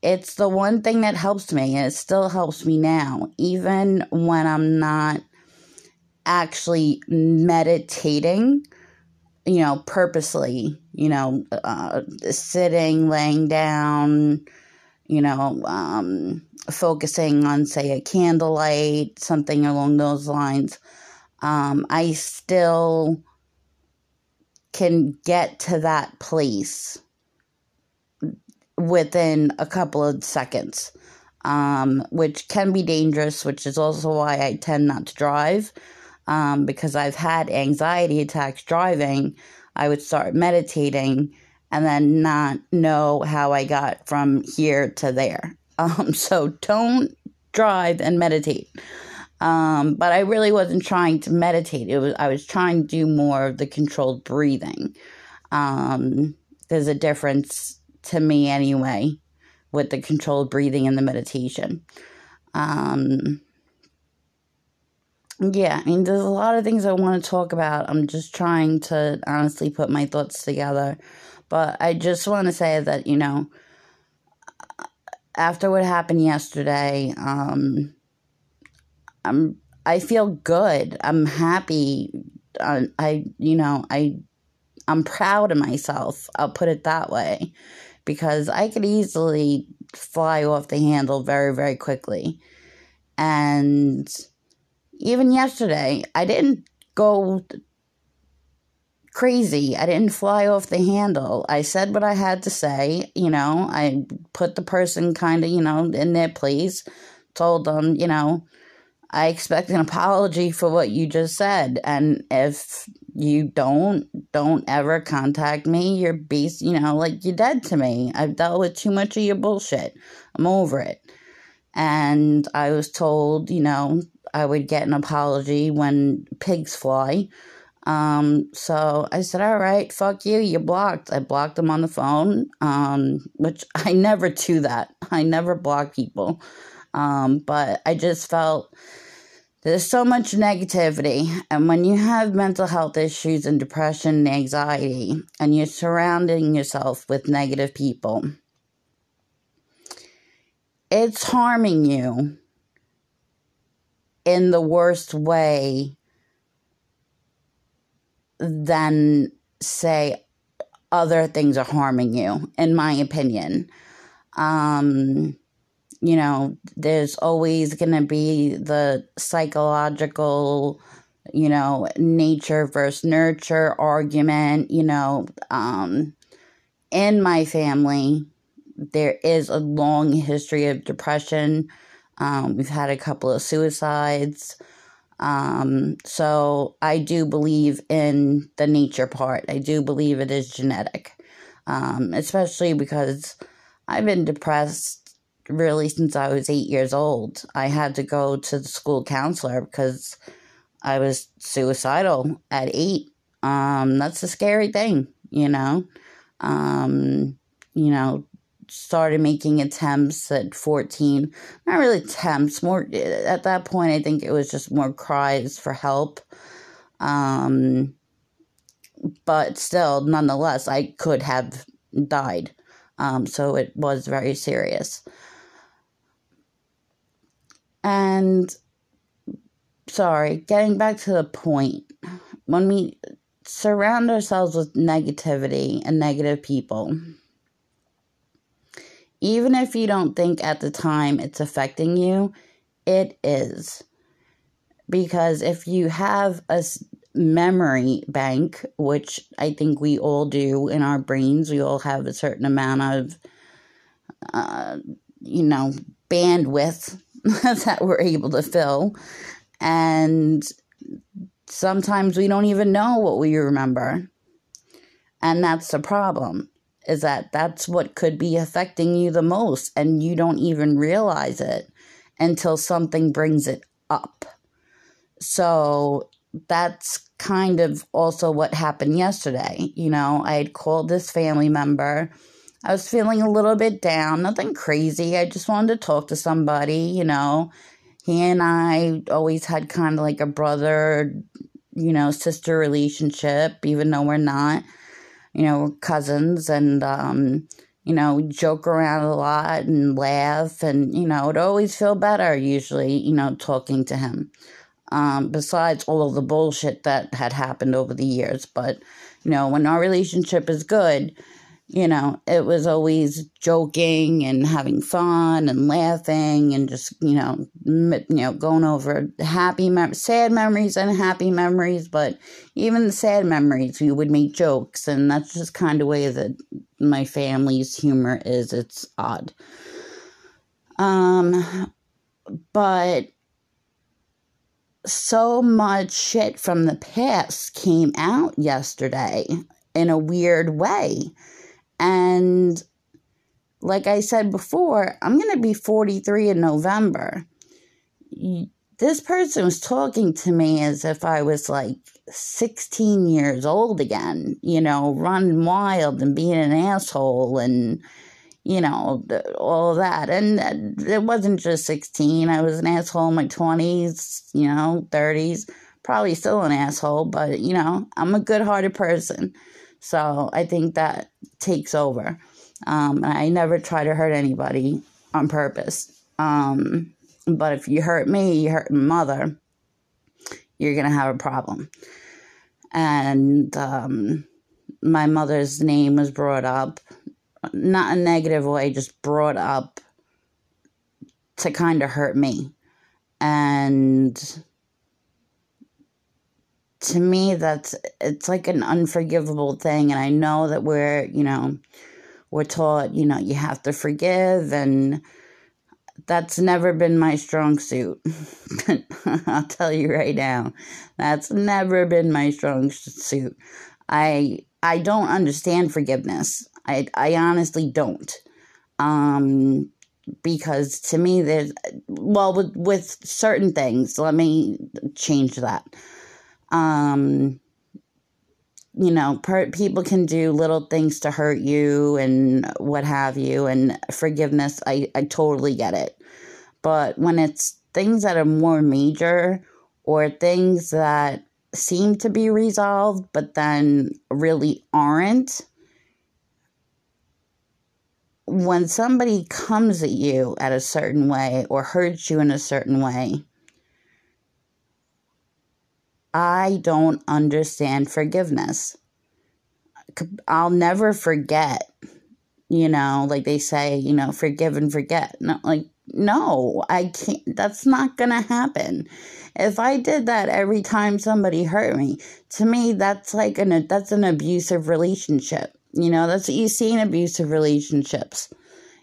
it's 0.02 0.34
the 0.34 0.48
one 0.48 0.82
thing 0.82 1.00
that 1.00 1.14
helps 1.14 1.52
me, 1.52 1.78
it 1.78 1.92
still 1.92 2.28
helps 2.28 2.64
me 2.64 2.78
now, 2.78 3.28
even 3.38 4.06
when 4.10 4.46
I'm 4.46 4.78
not 4.78 5.20
actually 6.24 7.02
meditating, 7.08 8.66
you 9.44 9.60
know, 9.60 9.82
purposely, 9.86 10.78
you 10.92 11.08
know, 11.08 11.44
uh, 11.52 12.02
sitting, 12.30 13.08
laying 13.08 13.48
down, 13.48 14.44
you 15.06 15.22
know, 15.22 15.62
um, 15.64 16.46
focusing 16.70 17.44
on, 17.44 17.64
say, 17.64 17.92
a 17.92 18.00
candlelight, 18.00 19.18
something 19.18 19.64
along 19.64 19.96
those 19.96 20.26
lines, 20.26 20.78
um, 21.42 21.86
I 21.90 22.12
still 22.12 23.22
can 24.72 25.16
get 25.24 25.60
to 25.60 25.80
that 25.80 26.18
place 26.18 26.98
within 28.78 29.52
a 29.58 29.66
couple 29.66 30.04
of 30.04 30.22
seconds, 30.22 30.92
um, 31.44 32.04
which 32.10 32.48
can 32.48 32.72
be 32.72 32.82
dangerous, 32.82 33.44
which 33.44 33.66
is 33.66 33.78
also 33.78 34.10
why 34.10 34.38
I 34.44 34.56
tend 34.56 34.86
not 34.86 35.06
to 35.06 35.14
drive. 35.14 35.72
Um, 36.28 36.66
because 36.66 36.96
I've 36.96 37.14
had 37.14 37.50
anxiety 37.50 38.20
attacks 38.20 38.62
driving, 38.64 39.36
I 39.76 39.88
would 39.88 40.02
start 40.02 40.34
meditating 40.34 41.32
and 41.70 41.84
then 41.84 42.20
not 42.20 42.58
know 42.72 43.22
how 43.22 43.52
I 43.52 43.64
got 43.64 44.08
from 44.08 44.42
here 44.56 44.90
to 44.92 45.12
there. 45.12 45.56
Um, 45.78 46.14
so 46.14 46.48
don't 46.62 47.14
drive 47.52 48.00
and 48.00 48.18
meditate. 48.18 48.70
Um, 49.42 49.94
but 49.96 50.10
I 50.10 50.20
really 50.20 50.50
wasn't 50.50 50.86
trying 50.86 51.20
to 51.20 51.30
meditate. 51.30 51.88
It 51.88 51.98
was 51.98 52.14
I 52.18 52.28
was 52.28 52.46
trying 52.46 52.80
to 52.80 52.88
do 52.88 53.06
more 53.06 53.46
of 53.46 53.58
the 53.58 53.66
controlled 53.66 54.24
breathing. 54.24 54.96
Um, 55.52 56.34
there's 56.68 56.86
a 56.86 56.94
difference 56.94 57.78
to 58.06 58.20
me 58.20 58.48
anyway 58.48 59.18
with 59.72 59.90
the 59.90 60.00
controlled 60.00 60.50
breathing 60.50 60.86
and 60.86 60.96
the 60.96 61.02
meditation. 61.02 61.82
Um, 62.54 63.42
yeah, 65.38 65.80
I 65.84 65.88
mean, 65.88 66.04
there's 66.04 66.22
a 66.22 66.28
lot 66.28 66.54
of 66.54 66.64
things 66.64 66.86
I 66.86 66.92
want 66.92 67.22
to 67.22 67.30
talk 67.30 67.52
about. 67.52 67.90
I'm 67.90 68.06
just 68.06 68.34
trying 68.34 68.80
to 68.80 69.20
honestly 69.26 69.70
put 69.70 69.90
my 69.90 70.06
thoughts 70.06 70.42
together. 70.44 70.96
But 71.48 71.76
I 71.80 71.94
just 71.94 72.26
want 72.26 72.46
to 72.46 72.52
say 72.52 72.80
that, 72.80 73.06
you 73.06 73.16
know, 73.16 73.46
after 75.36 75.70
what 75.70 75.84
happened 75.84 76.24
yesterday, 76.24 77.12
um, 77.16 77.94
I'm 79.24 79.58
I 79.84 80.00
feel 80.00 80.28
good. 80.28 80.96
I'm 81.02 81.26
happy. 81.26 82.10
I, 82.60 82.86
I 82.98 83.24
you 83.38 83.56
know 83.56 83.84
I 83.90 84.16
I'm 84.88 85.04
proud 85.04 85.52
of 85.52 85.58
myself. 85.58 86.28
I'll 86.36 86.50
put 86.50 86.68
it 86.68 86.84
that 86.84 87.10
way, 87.10 87.52
because 88.06 88.48
I 88.48 88.70
could 88.70 88.86
easily 88.86 89.66
fly 89.94 90.44
off 90.44 90.68
the 90.68 90.78
handle 90.78 91.22
very 91.22 91.54
very 91.54 91.76
quickly, 91.76 92.40
and 93.18 94.08
even 94.94 95.30
yesterday 95.30 96.04
I 96.14 96.24
didn't 96.24 96.66
go 96.94 97.44
crazy. 99.16 99.74
I 99.74 99.86
didn't 99.86 100.12
fly 100.12 100.46
off 100.46 100.66
the 100.66 100.76
handle. 100.76 101.46
I 101.48 101.62
said 101.62 101.94
what 101.94 102.04
I 102.04 102.12
had 102.12 102.42
to 102.42 102.50
say. 102.50 103.10
You 103.14 103.30
know, 103.30 103.66
I 103.70 104.04
put 104.34 104.56
the 104.56 104.62
person 104.62 105.14
kind 105.14 105.42
of, 105.42 105.48
you 105.48 105.62
know, 105.62 105.86
in 105.86 106.12
their 106.12 106.28
place, 106.28 106.84
told 107.32 107.64
them, 107.64 107.96
you 107.96 108.06
know, 108.06 108.44
I 109.10 109.28
expect 109.28 109.70
an 109.70 109.80
apology 109.80 110.50
for 110.50 110.68
what 110.68 110.90
you 110.90 111.06
just 111.06 111.34
said. 111.36 111.80
And 111.82 112.24
if 112.30 112.86
you 113.18 113.44
don't, 113.44 114.08
don't 114.32 114.64
ever 114.68 115.00
contact 115.00 115.66
me. 115.66 115.98
You're 115.98 116.12
beast, 116.12 116.62
you 116.62 116.78
know, 116.78 116.96
like 116.96 117.24
you're 117.24 117.34
dead 117.34 117.62
to 117.64 117.76
me. 117.76 118.12
I've 118.14 118.36
dealt 118.36 118.60
with 118.60 118.74
too 118.74 118.90
much 118.90 119.16
of 119.16 119.22
your 119.22 119.36
bullshit. 119.36 119.96
I'm 120.36 120.46
over 120.46 120.80
it. 120.80 121.02
And 121.74 122.46
I 122.54 122.70
was 122.70 122.90
told, 122.90 123.50
you 123.50 123.60
know, 123.60 124.02
I 124.32 124.46
would 124.46 124.68
get 124.68 124.86
an 124.86 124.94
apology 124.94 125.70
when 125.70 126.26
pigs 126.40 126.76
fly. 126.76 127.28
Um, 127.86 128.50
so 128.52 129.06
I 129.12 129.20
said, 129.20 129.40
all 129.40 129.58
right, 129.58 129.92
fuck 129.92 130.26
you, 130.26 130.38
you're 130.38 130.60
blocked. 130.60 131.12
I 131.12 131.20
blocked 131.20 131.56
them 131.56 131.70
on 131.70 131.82
the 131.82 131.88
phone, 131.88 132.46
um, 132.60 133.24
which 133.34 133.64
I 133.74 133.92
never 133.92 134.28
do 134.28 134.60
that. 134.60 134.94
I 135.10 135.22
never 135.22 135.54
block 135.54 135.94
people. 135.94 136.42
Um, 136.94 137.38
but 137.38 137.82
I 137.86 137.94
just 137.94 138.28
felt 138.28 138.74
there's 139.66 139.84
so 139.84 140.04
much 140.04 140.30
negativity. 140.30 141.28
And 141.50 141.66
when 141.66 141.84
you 141.84 141.96
have 141.96 142.36
mental 142.36 142.68
health 142.68 142.96
issues 142.96 143.46
and 143.46 143.58
depression 143.58 144.18
and 144.18 144.28
anxiety, 144.28 145.20
and 145.40 145.56
you're 145.56 145.66
surrounding 145.66 146.54
yourself 146.54 147.04
with 147.08 147.28
negative 147.28 147.74
people, 147.74 148.30
it's 150.88 151.24
harming 151.24 151.84
you 151.84 152.38
in 154.24 154.52
the 154.52 154.60
worst 154.60 155.14
way 155.14 155.96
than 158.38 159.32
say 159.60 160.24
other 160.92 161.26
things 161.26 161.58
are 161.58 161.64
harming 161.64 162.14
you, 162.14 162.52
in 162.56 162.76
my 162.76 162.92
opinion. 162.92 163.68
Um, 164.36 165.36
you 166.00 166.16
know, 166.16 166.56
there's 166.76 167.16
always 167.16 167.74
going 167.74 167.92
to 167.92 168.02
be 168.02 168.54
the 168.56 169.06
psychological, 169.18 170.80
you 171.32 171.48
know, 171.48 171.88
nature 171.98 172.66
versus 172.66 173.04
nurture 173.04 173.74
argument. 173.80 174.70
You 174.70 174.84
know, 174.84 175.26
um, 175.50 176.14
in 176.90 177.22
my 177.22 177.44
family, 177.44 178.24
there 178.76 179.18
is 179.24 179.48
a 179.48 179.58
long 179.58 180.12
history 180.12 180.66
of 180.66 180.84
depression. 180.84 181.68
Um, 182.18 182.56
we've 182.56 182.68
had 182.68 182.90
a 182.90 182.96
couple 182.96 183.30
of 183.30 183.42
suicides. 183.42 184.56
Um, 185.18 185.96
so 186.04 186.76
I 186.82 186.98
do 186.98 187.24
believe 187.24 187.80
in 187.88 188.50
the 188.56 188.66
nature 188.66 189.06
part. 189.06 189.44
I 189.48 189.58
do 189.58 189.82
believe 189.82 190.20
it 190.20 190.30
is 190.30 190.50
genetic, 190.50 191.12
um, 191.66 192.12
especially 192.12 192.74
because 192.74 193.36
I've 193.88 194.04
been 194.04 194.24
depressed 194.24 195.05
really 195.48 195.88
since 195.88 196.16
I 196.16 196.28
was 196.28 196.50
eight 196.50 196.68
years 196.68 196.92
old. 196.92 197.44
I 197.54 197.66
had 197.66 197.94
to 197.96 198.02
go 198.02 198.36
to 198.36 198.58
the 198.58 198.68
school 198.68 199.04
counselor 199.04 199.60
because 199.60 200.16
I 200.82 200.98
was 200.98 201.28
suicidal 201.38 202.40
at 202.50 202.70
eight. 202.74 203.12
Um, 203.42 203.98
that's 203.98 204.22
a 204.22 204.28
scary 204.28 204.68
thing, 204.68 205.08
you 205.30 205.48
know. 205.48 205.84
Um, 206.40 207.38
you 207.74 207.90
know, 207.90 208.24
started 208.68 209.20
making 209.20 209.60
attempts 209.60 210.30
at 210.30 210.54
14. 210.54 211.32
Not 211.66 211.78
really 211.78 211.98
attempts, 211.98 212.62
more 212.62 212.88
at 212.92 213.42
that 213.44 213.64
point, 213.64 213.92
I 213.92 214.02
think 214.02 214.22
it 214.22 214.32
was 214.32 214.50
just 214.50 214.72
more 214.72 214.92
cries 214.92 215.58
for 215.58 215.72
help. 215.72 216.20
Um, 217.00 217.94
but 219.24 219.58
still, 219.58 220.00
nonetheless, 220.02 220.68
I 220.68 220.94
could 220.98 221.22
have 221.22 221.66
died. 222.06 222.52
Um, 222.98 223.26
so 223.26 223.56
it 223.56 223.72
was 223.76 224.06
very 224.06 224.34
serious. 224.34 225.02
And 227.86 228.52
sorry, 229.86 230.38
getting 230.38 230.76
back 230.76 230.96
to 231.02 231.12
the 231.12 231.22
point, 231.22 231.84
when 232.46 232.66
we 232.66 232.98
surround 233.46 234.10
ourselves 234.10 234.56
with 234.56 234.74
negativity 234.74 235.82
and 235.84 236.00
negative 236.00 236.42
people, 236.42 236.98
even 239.20 239.54
if 239.54 239.76
you 239.76 239.86
don't 239.86 240.16
think 240.16 240.42
at 240.42 240.58
the 240.58 240.70
time 240.72 241.20
it's 241.20 241.38
affecting 241.38 241.96
you, 241.96 242.32
it 242.86 243.20
is. 243.22 243.84
Because 244.90 245.40
if 245.40 245.68
you 245.68 245.88
have 245.88 246.42
a 246.48 246.64
memory 247.14 248.02
bank, 248.08 248.66
which 248.78 249.20
I 249.38 249.52
think 249.52 249.80
we 249.80 249.96
all 249.96 250.24
do 250.26 250.66
in 250.66 250.82
our 250.82 250.98
brains, 250.98 251.52
we 251.52 251.60
all 251.60 251.78
have 251.78 252.06
a 252.06 252.12
certain 252.12 252.46
amount 252.46 252.82
of, 252.82 253.18
uh, 254.34 254.78
you 255.20 255.44
know, 255.44 255.72
bandwidth 256.10 257.00
that 257.42 257.78
we're 257.80 258.00
able 258.00 258.30
to 258.30 258.42
fill. 258.42 258.94
And 259.60 260.44
sometimes 261.46 262.16
we 262.16 262.28
don't 262.28 262.44
even 262.44 262.72
know 262.72 262.98
what 262.98 263.18
we 263.18 263.36
remember. 263.36 264.08
And 265.22 265.42
that's 265.42 265.68
the 265.68 265.78
problem 265.78 266.50
is 266.86 267.00
that 267.00 267.32
that's 267.32 267.66
what 267.66 267.96
could 267.96 268.18
be 268.18 268.36
affecting 268.36 268.94
you 268.94 269.10
the 269.10 269.22
most 269.22 269.72
and 269.76 270.02
you 270.02 270.14
don't 270.14 270.38
even 270.38 270.78
realize 270.78 271.40
it 271.40 271.72
until 272.20 272.56
something 272.56 273.12
brings 273.12 273.48
it 273.48 273.64
up. 273.90 274.24
So 275.20 276.10
that's 276.48 277.10
kind 277.18 277.60
of 277.60 277.84
also 277.92 278.30
what 278.30 278.54
happened 278.54 278.98
yesterday. 278.98 279.72
You 279.74 279.90
know, 279.90 280.22
I 280.24 280.34
had 280.34 280.52
called 280.52 280.88
this 280.88 281.10
family 281.10 281.48
member. 281.48 282.10
I 282.66 282.72
was 282.72 282.88
feeling 282.88 283.22
a 283.22 283.30
little 283.30 283.56
bit 283.56 283.80
down, 283.80 284.22
nothing 284.22 284.54
crazy. 284.54 285.16
I 285.16 285.28
just 285.28 285.48
wanted 285.48 285.68
to 285.80 285.86
talk 285.86 286.08
to 286.08 286.16
somebody, 286.16 286.78
you 286.78 287.04
know. 287.04 287.52
He 288.04 288.22
and 288.22 288.42
I 288.42 289.02
always 289.10 289.44
had 289.44 289.68
kind 289.68 289.98
of 289.98 290.04
like 290.04 290.20
a 290.20 290.26
brother, 290.26 291.14
you 291.74 291.92
know, 291.92 292.10
sister 292.10 292.58
relationship, 292.58 293.64
even 293.64 293.90
though 293.90 294.02
we're 294.02 294.18
not 294.18 294.64
you 295.36 295.42
know, 295.42 295.76
cousins 295.82 296.48
and, 296.48 296.82
um, 296.82 297.46
you 297.84 297.92
know, 297.92 298.22
joke 298.22 298.66
around 298.66 299.04
a 299.04 299.14
lot 299.14 299.64
and 299.64 299.96
laugh. 299.96 300.62
And, 300.62 300.96
you 300.96 301.06
know, 301.06 301.28
it 301.28 301.36
always 301.36 301.76
feel 301.76 301.94
better 301.94 302.34
usually, 302.34 302.96
you 302.96 303.12
know, 303.12 303.34
talking 303.34 303.84
to 303.84 303.96
him. 303.96 304.30
Um, 304.92 305.28
besides 305.28 305.84
all 305.84 306.08
of 306.08 306.14
the 306.14 306.22
bullshit 306.22 306.84
that 306.84 307.12
had 307.12 307.34
happened 307.34 307.74
over 307.74 307.92
the 307.92 308.06
years. 308.06 308.46
But, 308.46 308.78
you 309.24 309.30
know, 309.30 309.48
when 309.48 309.66
our 309.66 309.78
relationship 309.78 310.48
is 310.48 310.62
good, 310.62 311.14
you 311.68 311.88
know, 311.88 312.20
it 312.28 312.44
was 312.44 312.66
always 312.66 313.24
joking 313.40 314.24
and 314.24 314.46
having 314.46 314.80
fun 314.80 315.48
and 315.48 315.66
laughing 315.66 316.54
and 316.54 316.68
just, 316.68 316.94
you 317.00 317.14
know, 317.14 317.44
you 317.64 318.04
know, 318.08 318.32
going 318.32 318.62
over 318.62 319.08
happy, 319.18 319.68
mem- 319.68 319.94
sad 319.94 320.30
memories 320.30 320.76
and 320.76 320.96
happy 320.96 321.30
memories. 321.30 321.88
But 321.88 322.18
even 322.54 322.86
the 322.86 322.92
sad 322.92 323.26
memories, 323.26 323.80
we 323.80 323.90
would 323.90 324.10
make 324.12 324.32
jokes, 324.32 324.86
and 324.86 325.10
that's 325.10 325.34
just 325.34 325.54
kind 325.54 325.80
of 325.80 325.88
way 325.88 326.08
that 326.08 326.36
my 326.78 327.04
family's 327.04 327.76
humor 327.76 328.22
is. 328.24 328.52
It's 328.52 328.86
odd. 328.96 329.32
Um, 330.78 331.72
but 332.52 333.08
so 334.84 335.42
much 335.42 335.90
shit 335.90 336.38
from 336.38 336.66
the 336.66 336.76
past 336.76 337.54
came 337.54 337.92
out 337.96 338.34
yesterday 338.38 339.26
in 339.74 339.90
a 339.90 339.98
weird 339.98 340.50
way 340.50 341.10
and 341.78 342.62
like 343.60 343.86
I 343.86 344.00
said 344.00 344.30
before, 344.30 344.96
I'm 345.02 345.18
going 345.18 345.34
to 345.34 345.40
be 345.40 345.54
43 345.54 346.30
in 346.30 346.40
November. 346.40 347.26
This 348.78 349.00
person 349.00 349.44
was 349.44 349.58
talking 349.60 350.14
to 350.14 350.32
me 350.32 350.62
as 350.62 350.84
if 350.84 351.04
I 351.04 351.22
was 351.22 351.48
like 351.48 351.76
16 352.08 353.08
years 353.08 353.46
old 353.46 353.80
again, 353.80 354.36
you 354.42 354.60
know, 354.60 354.94
running 354.94 355.44
wild 355.44 356.02
and 356.02 356.14
being 356.14 356.34
an 356.34 356.52
asshole 356.52 357.38
and, 357.38 357.80
you 358.44 358.60
know, 358.60 359.02
all 359.38 359.74
that. 359.74 360.10
And 360.10 360.80
it 360.86 361.02
wasn't 361.02 361.40
just 361.40 361.64
16. 361.64 362.28
I 362.28 362.42
was 362.42 362.58
an 362.58 362.66
asshole 362.66 363.08
in 363.08 363.14
my 363.14 363.26
20s, 363.26 364.28
you 364.34 364.46
know, 364.46 364.86
30s. 364.90 365.50
Probably 365.82 366.14
still 366.14 366.42
an 366.42 366.52
asshole, 366.52 367.06
but, 367.06 367.38
you 367.38 367.54
know, 367.54 367.88
I'm 367.96 368.14
a 368.14 368.20
good 368.20 368.42
hearted 368.42 368.74
person. 368.74 369.32
So 369.80 370.30
I 370.32 370.44
think 370.44 370.74
that 370.74 371.10
takes 371.38 371.74
over. 371.74 372.18
Um, 372.66 373.04
I 373.04 373.28
never 373.28 373.58
try 373.58 373.84
to 373.84 373.94
hurt 373.94 374.12
anybody 374.12 374.82
on 375.14 375.28
purpose. 375.28 375.92
Um, 376.18 376.94
but 377.26 377.52
if 377.52 377.68
you 377.68 377.82
hurt 377.82 378.08
me, 378.08 378.40
you 378.40 378.50
hurt 378.50 378.70
my 378.70 378.78
mother, 378.78 379.36
you're 380.58 380.74
going 380.74 380.86
to 380.86 380.90
have 380.90 381.14
a 381.14 381.18
problem. 381.18 381.70
And 382.72 383.56
um, 383.56 384.24
my 384.82 385.06
mother's 385.06 385.62
name 385.62 385.96
was 385.96 386.10
brought 386.10 386.44
up, 386.44 386.80
not 387.52 387.96
a 387.96 388.00
negative 388.00 388.44
way, 388.44 388.72
just 388.72 389.00
brought 389.02 389.36
up 389.36 389.80
to 391.36 391.50
kind 391.50 391.82
of 391.82 391.90
hurt 391.90 392.16
me. 392.16 392.50
And 393.20 394.42
to 396.80 397.00
me 397.00 397.34
that's 397.34 397.74
it's 398.00 398.28
like 398.28 398.48
an 398.48 398.62
unforgivable 398.62 399.54
thing 399.56 399.90
and 399.92 400.00
i 400.00 400.08
know 400.08 400.48
that 400.48 400.62
we're 400.62 401.04
you 401.06 401.24
know 401.24 401.58
we're 402.30 402.44
taught 402.44 402.94
you 402.94 403.06
know 403.06 403.18
you 403.18 403.34
have 403.34 403.62
to 403.62 403.72
forgive 403.72 404.52
and 404.52 405.00
that's 406.06 406.38
never 406.38 406.72
been 406.72 406.98
my 406.98 407.16
strong 407.16 407.58
suit. 407.58 408.00
I'll 409.26 409.46
tell 409.46 409.72
you 409.72 409.92
right 409.92 410.14
now 410.14 410.52
that's 410.98 411.30
never 411.30 411.86
been 411.86 412.12
my 412.12 412.30
strong 412.30 412.70
suit. 412.70 413.36
I 413.88 414.40
i 414.62 414.78
don't 414.78 415.08
understand 415.08 415.72
forgiveness. 415.72 416.48
I 416.66 416.86
i 416.94 417.14
honestly 417.14 417.70
don't. 417.70 418.12
Um 418.78 419.70
because 420.22 420.80
to 420.80 420.98
me 420.98 421.22
there's 421.22 421.52
well 421.88 422.32
with 422.32 422.52
with 422.54 422.96
certain 423.04 423.52
things 423.52 423.98
let 423.98 424.14
me 424.14 424.56
change 424.94 425.34
that 425.36 425.64
um, 426.50 427.40
you 428.74 428.90
know, 428.90 429.18
per- 429.22 429.50
people 429.50 429.82
can 429.82 430.04
do 430.06 430.32
little 430.32 430.66
things 430.66 431.00
to 431.00 431.10
hurt 431.10 431.38
you 431.38 431.96
and 431.96 432.50
what 432.58 432.84
have 432.84 433.16
you, 433.16 433.46
and 433.46 433.78
forgiveness, 433.90 434.60
I, 434.66 434.90
I 434.94 435.04
totally 435.04 435.54
get 435.54 435.74
it. 435.74 435.96
But 436.62 436.98
when 436.98 437.18
it's 437.18 437.58
things 437.72 438.02
that 438.02 438.16
are 438.16 438.24
more 438.24 438.62
major 438.62 439.42
or 439.84 440.10
things 440.10 440.70
that 440.70 441.24
seem 441.54 441.96
to 441.96 442.10
be 442.10 442.28
resolved 442.28 443.08
but 443.12 443.34
then 443.34 443.90
really 444.10 444.64
aren't, 444.72 445.42
when 448.26 448.66
somebody 448.66 449.24
comes 449.30 449.82
at 449.82 449.90
you 449.90 450.36
at 450.38 450.52
a 450.52 450.60
certain 450.60 451.08
way 451.08 451.46
or 451.48 451.62
hurts 451.62 452.10
you 452.10 452.20
in 452.20 452.30
a 452.30 452.38
certain 452.38 452.80
way, 452.80 453.24
I 456.16 456.60
don't 456.62 457.02
understand 457.06 457.90
forgiveness. 457.90 458.74
I'll 460.26 460.48
never 460.48 460.94
forget. 460.94 461.70
You 462.48 462.70
know, 462.70 463.06
like 463.06 463.24
they 463.24 463.38
say, 463.38 463.76
you 463.76 463.92
know, 463.92 464.12
forgive 464.12 464.56
and 464.56 464.72
forget. 464.72 465.16
No, 465.20 465.38
like 465.44 465.66
no, 465.88 466.64
I 466.70 466.86
can't. 466.86 467.36
That's 467.36 467.66
not 467.66 467.98
gonna 467.98 468.22
happen. 468.22 468.88
If 469.34 469.58
I 469.58 469.76
did 469.76 470.06
that 470.06 470.30
every 470.30 470.62
time 470.62 470.98
somebody 470.98 471.44
hurt 471.44 471.76
me, 471.76 471.98
to 472.30 472.46
me, 472.46 472.72
that's 472.72 473.12
like 473.12 473.36
an 473.36 473.66
that's 473.66 473.92
an 473.92 474.02
abusive 474.02 474.68
relationship. 474.70 475.54
You 475.74 475.90
know, 475.90 476.06
that's 476.06 476.28
what 476.28 476.36
you 476.36 476.48
see 476.48 476.72
in 476.72 476.78
abusive 476.78 477.30
relationships. 477.30 478.32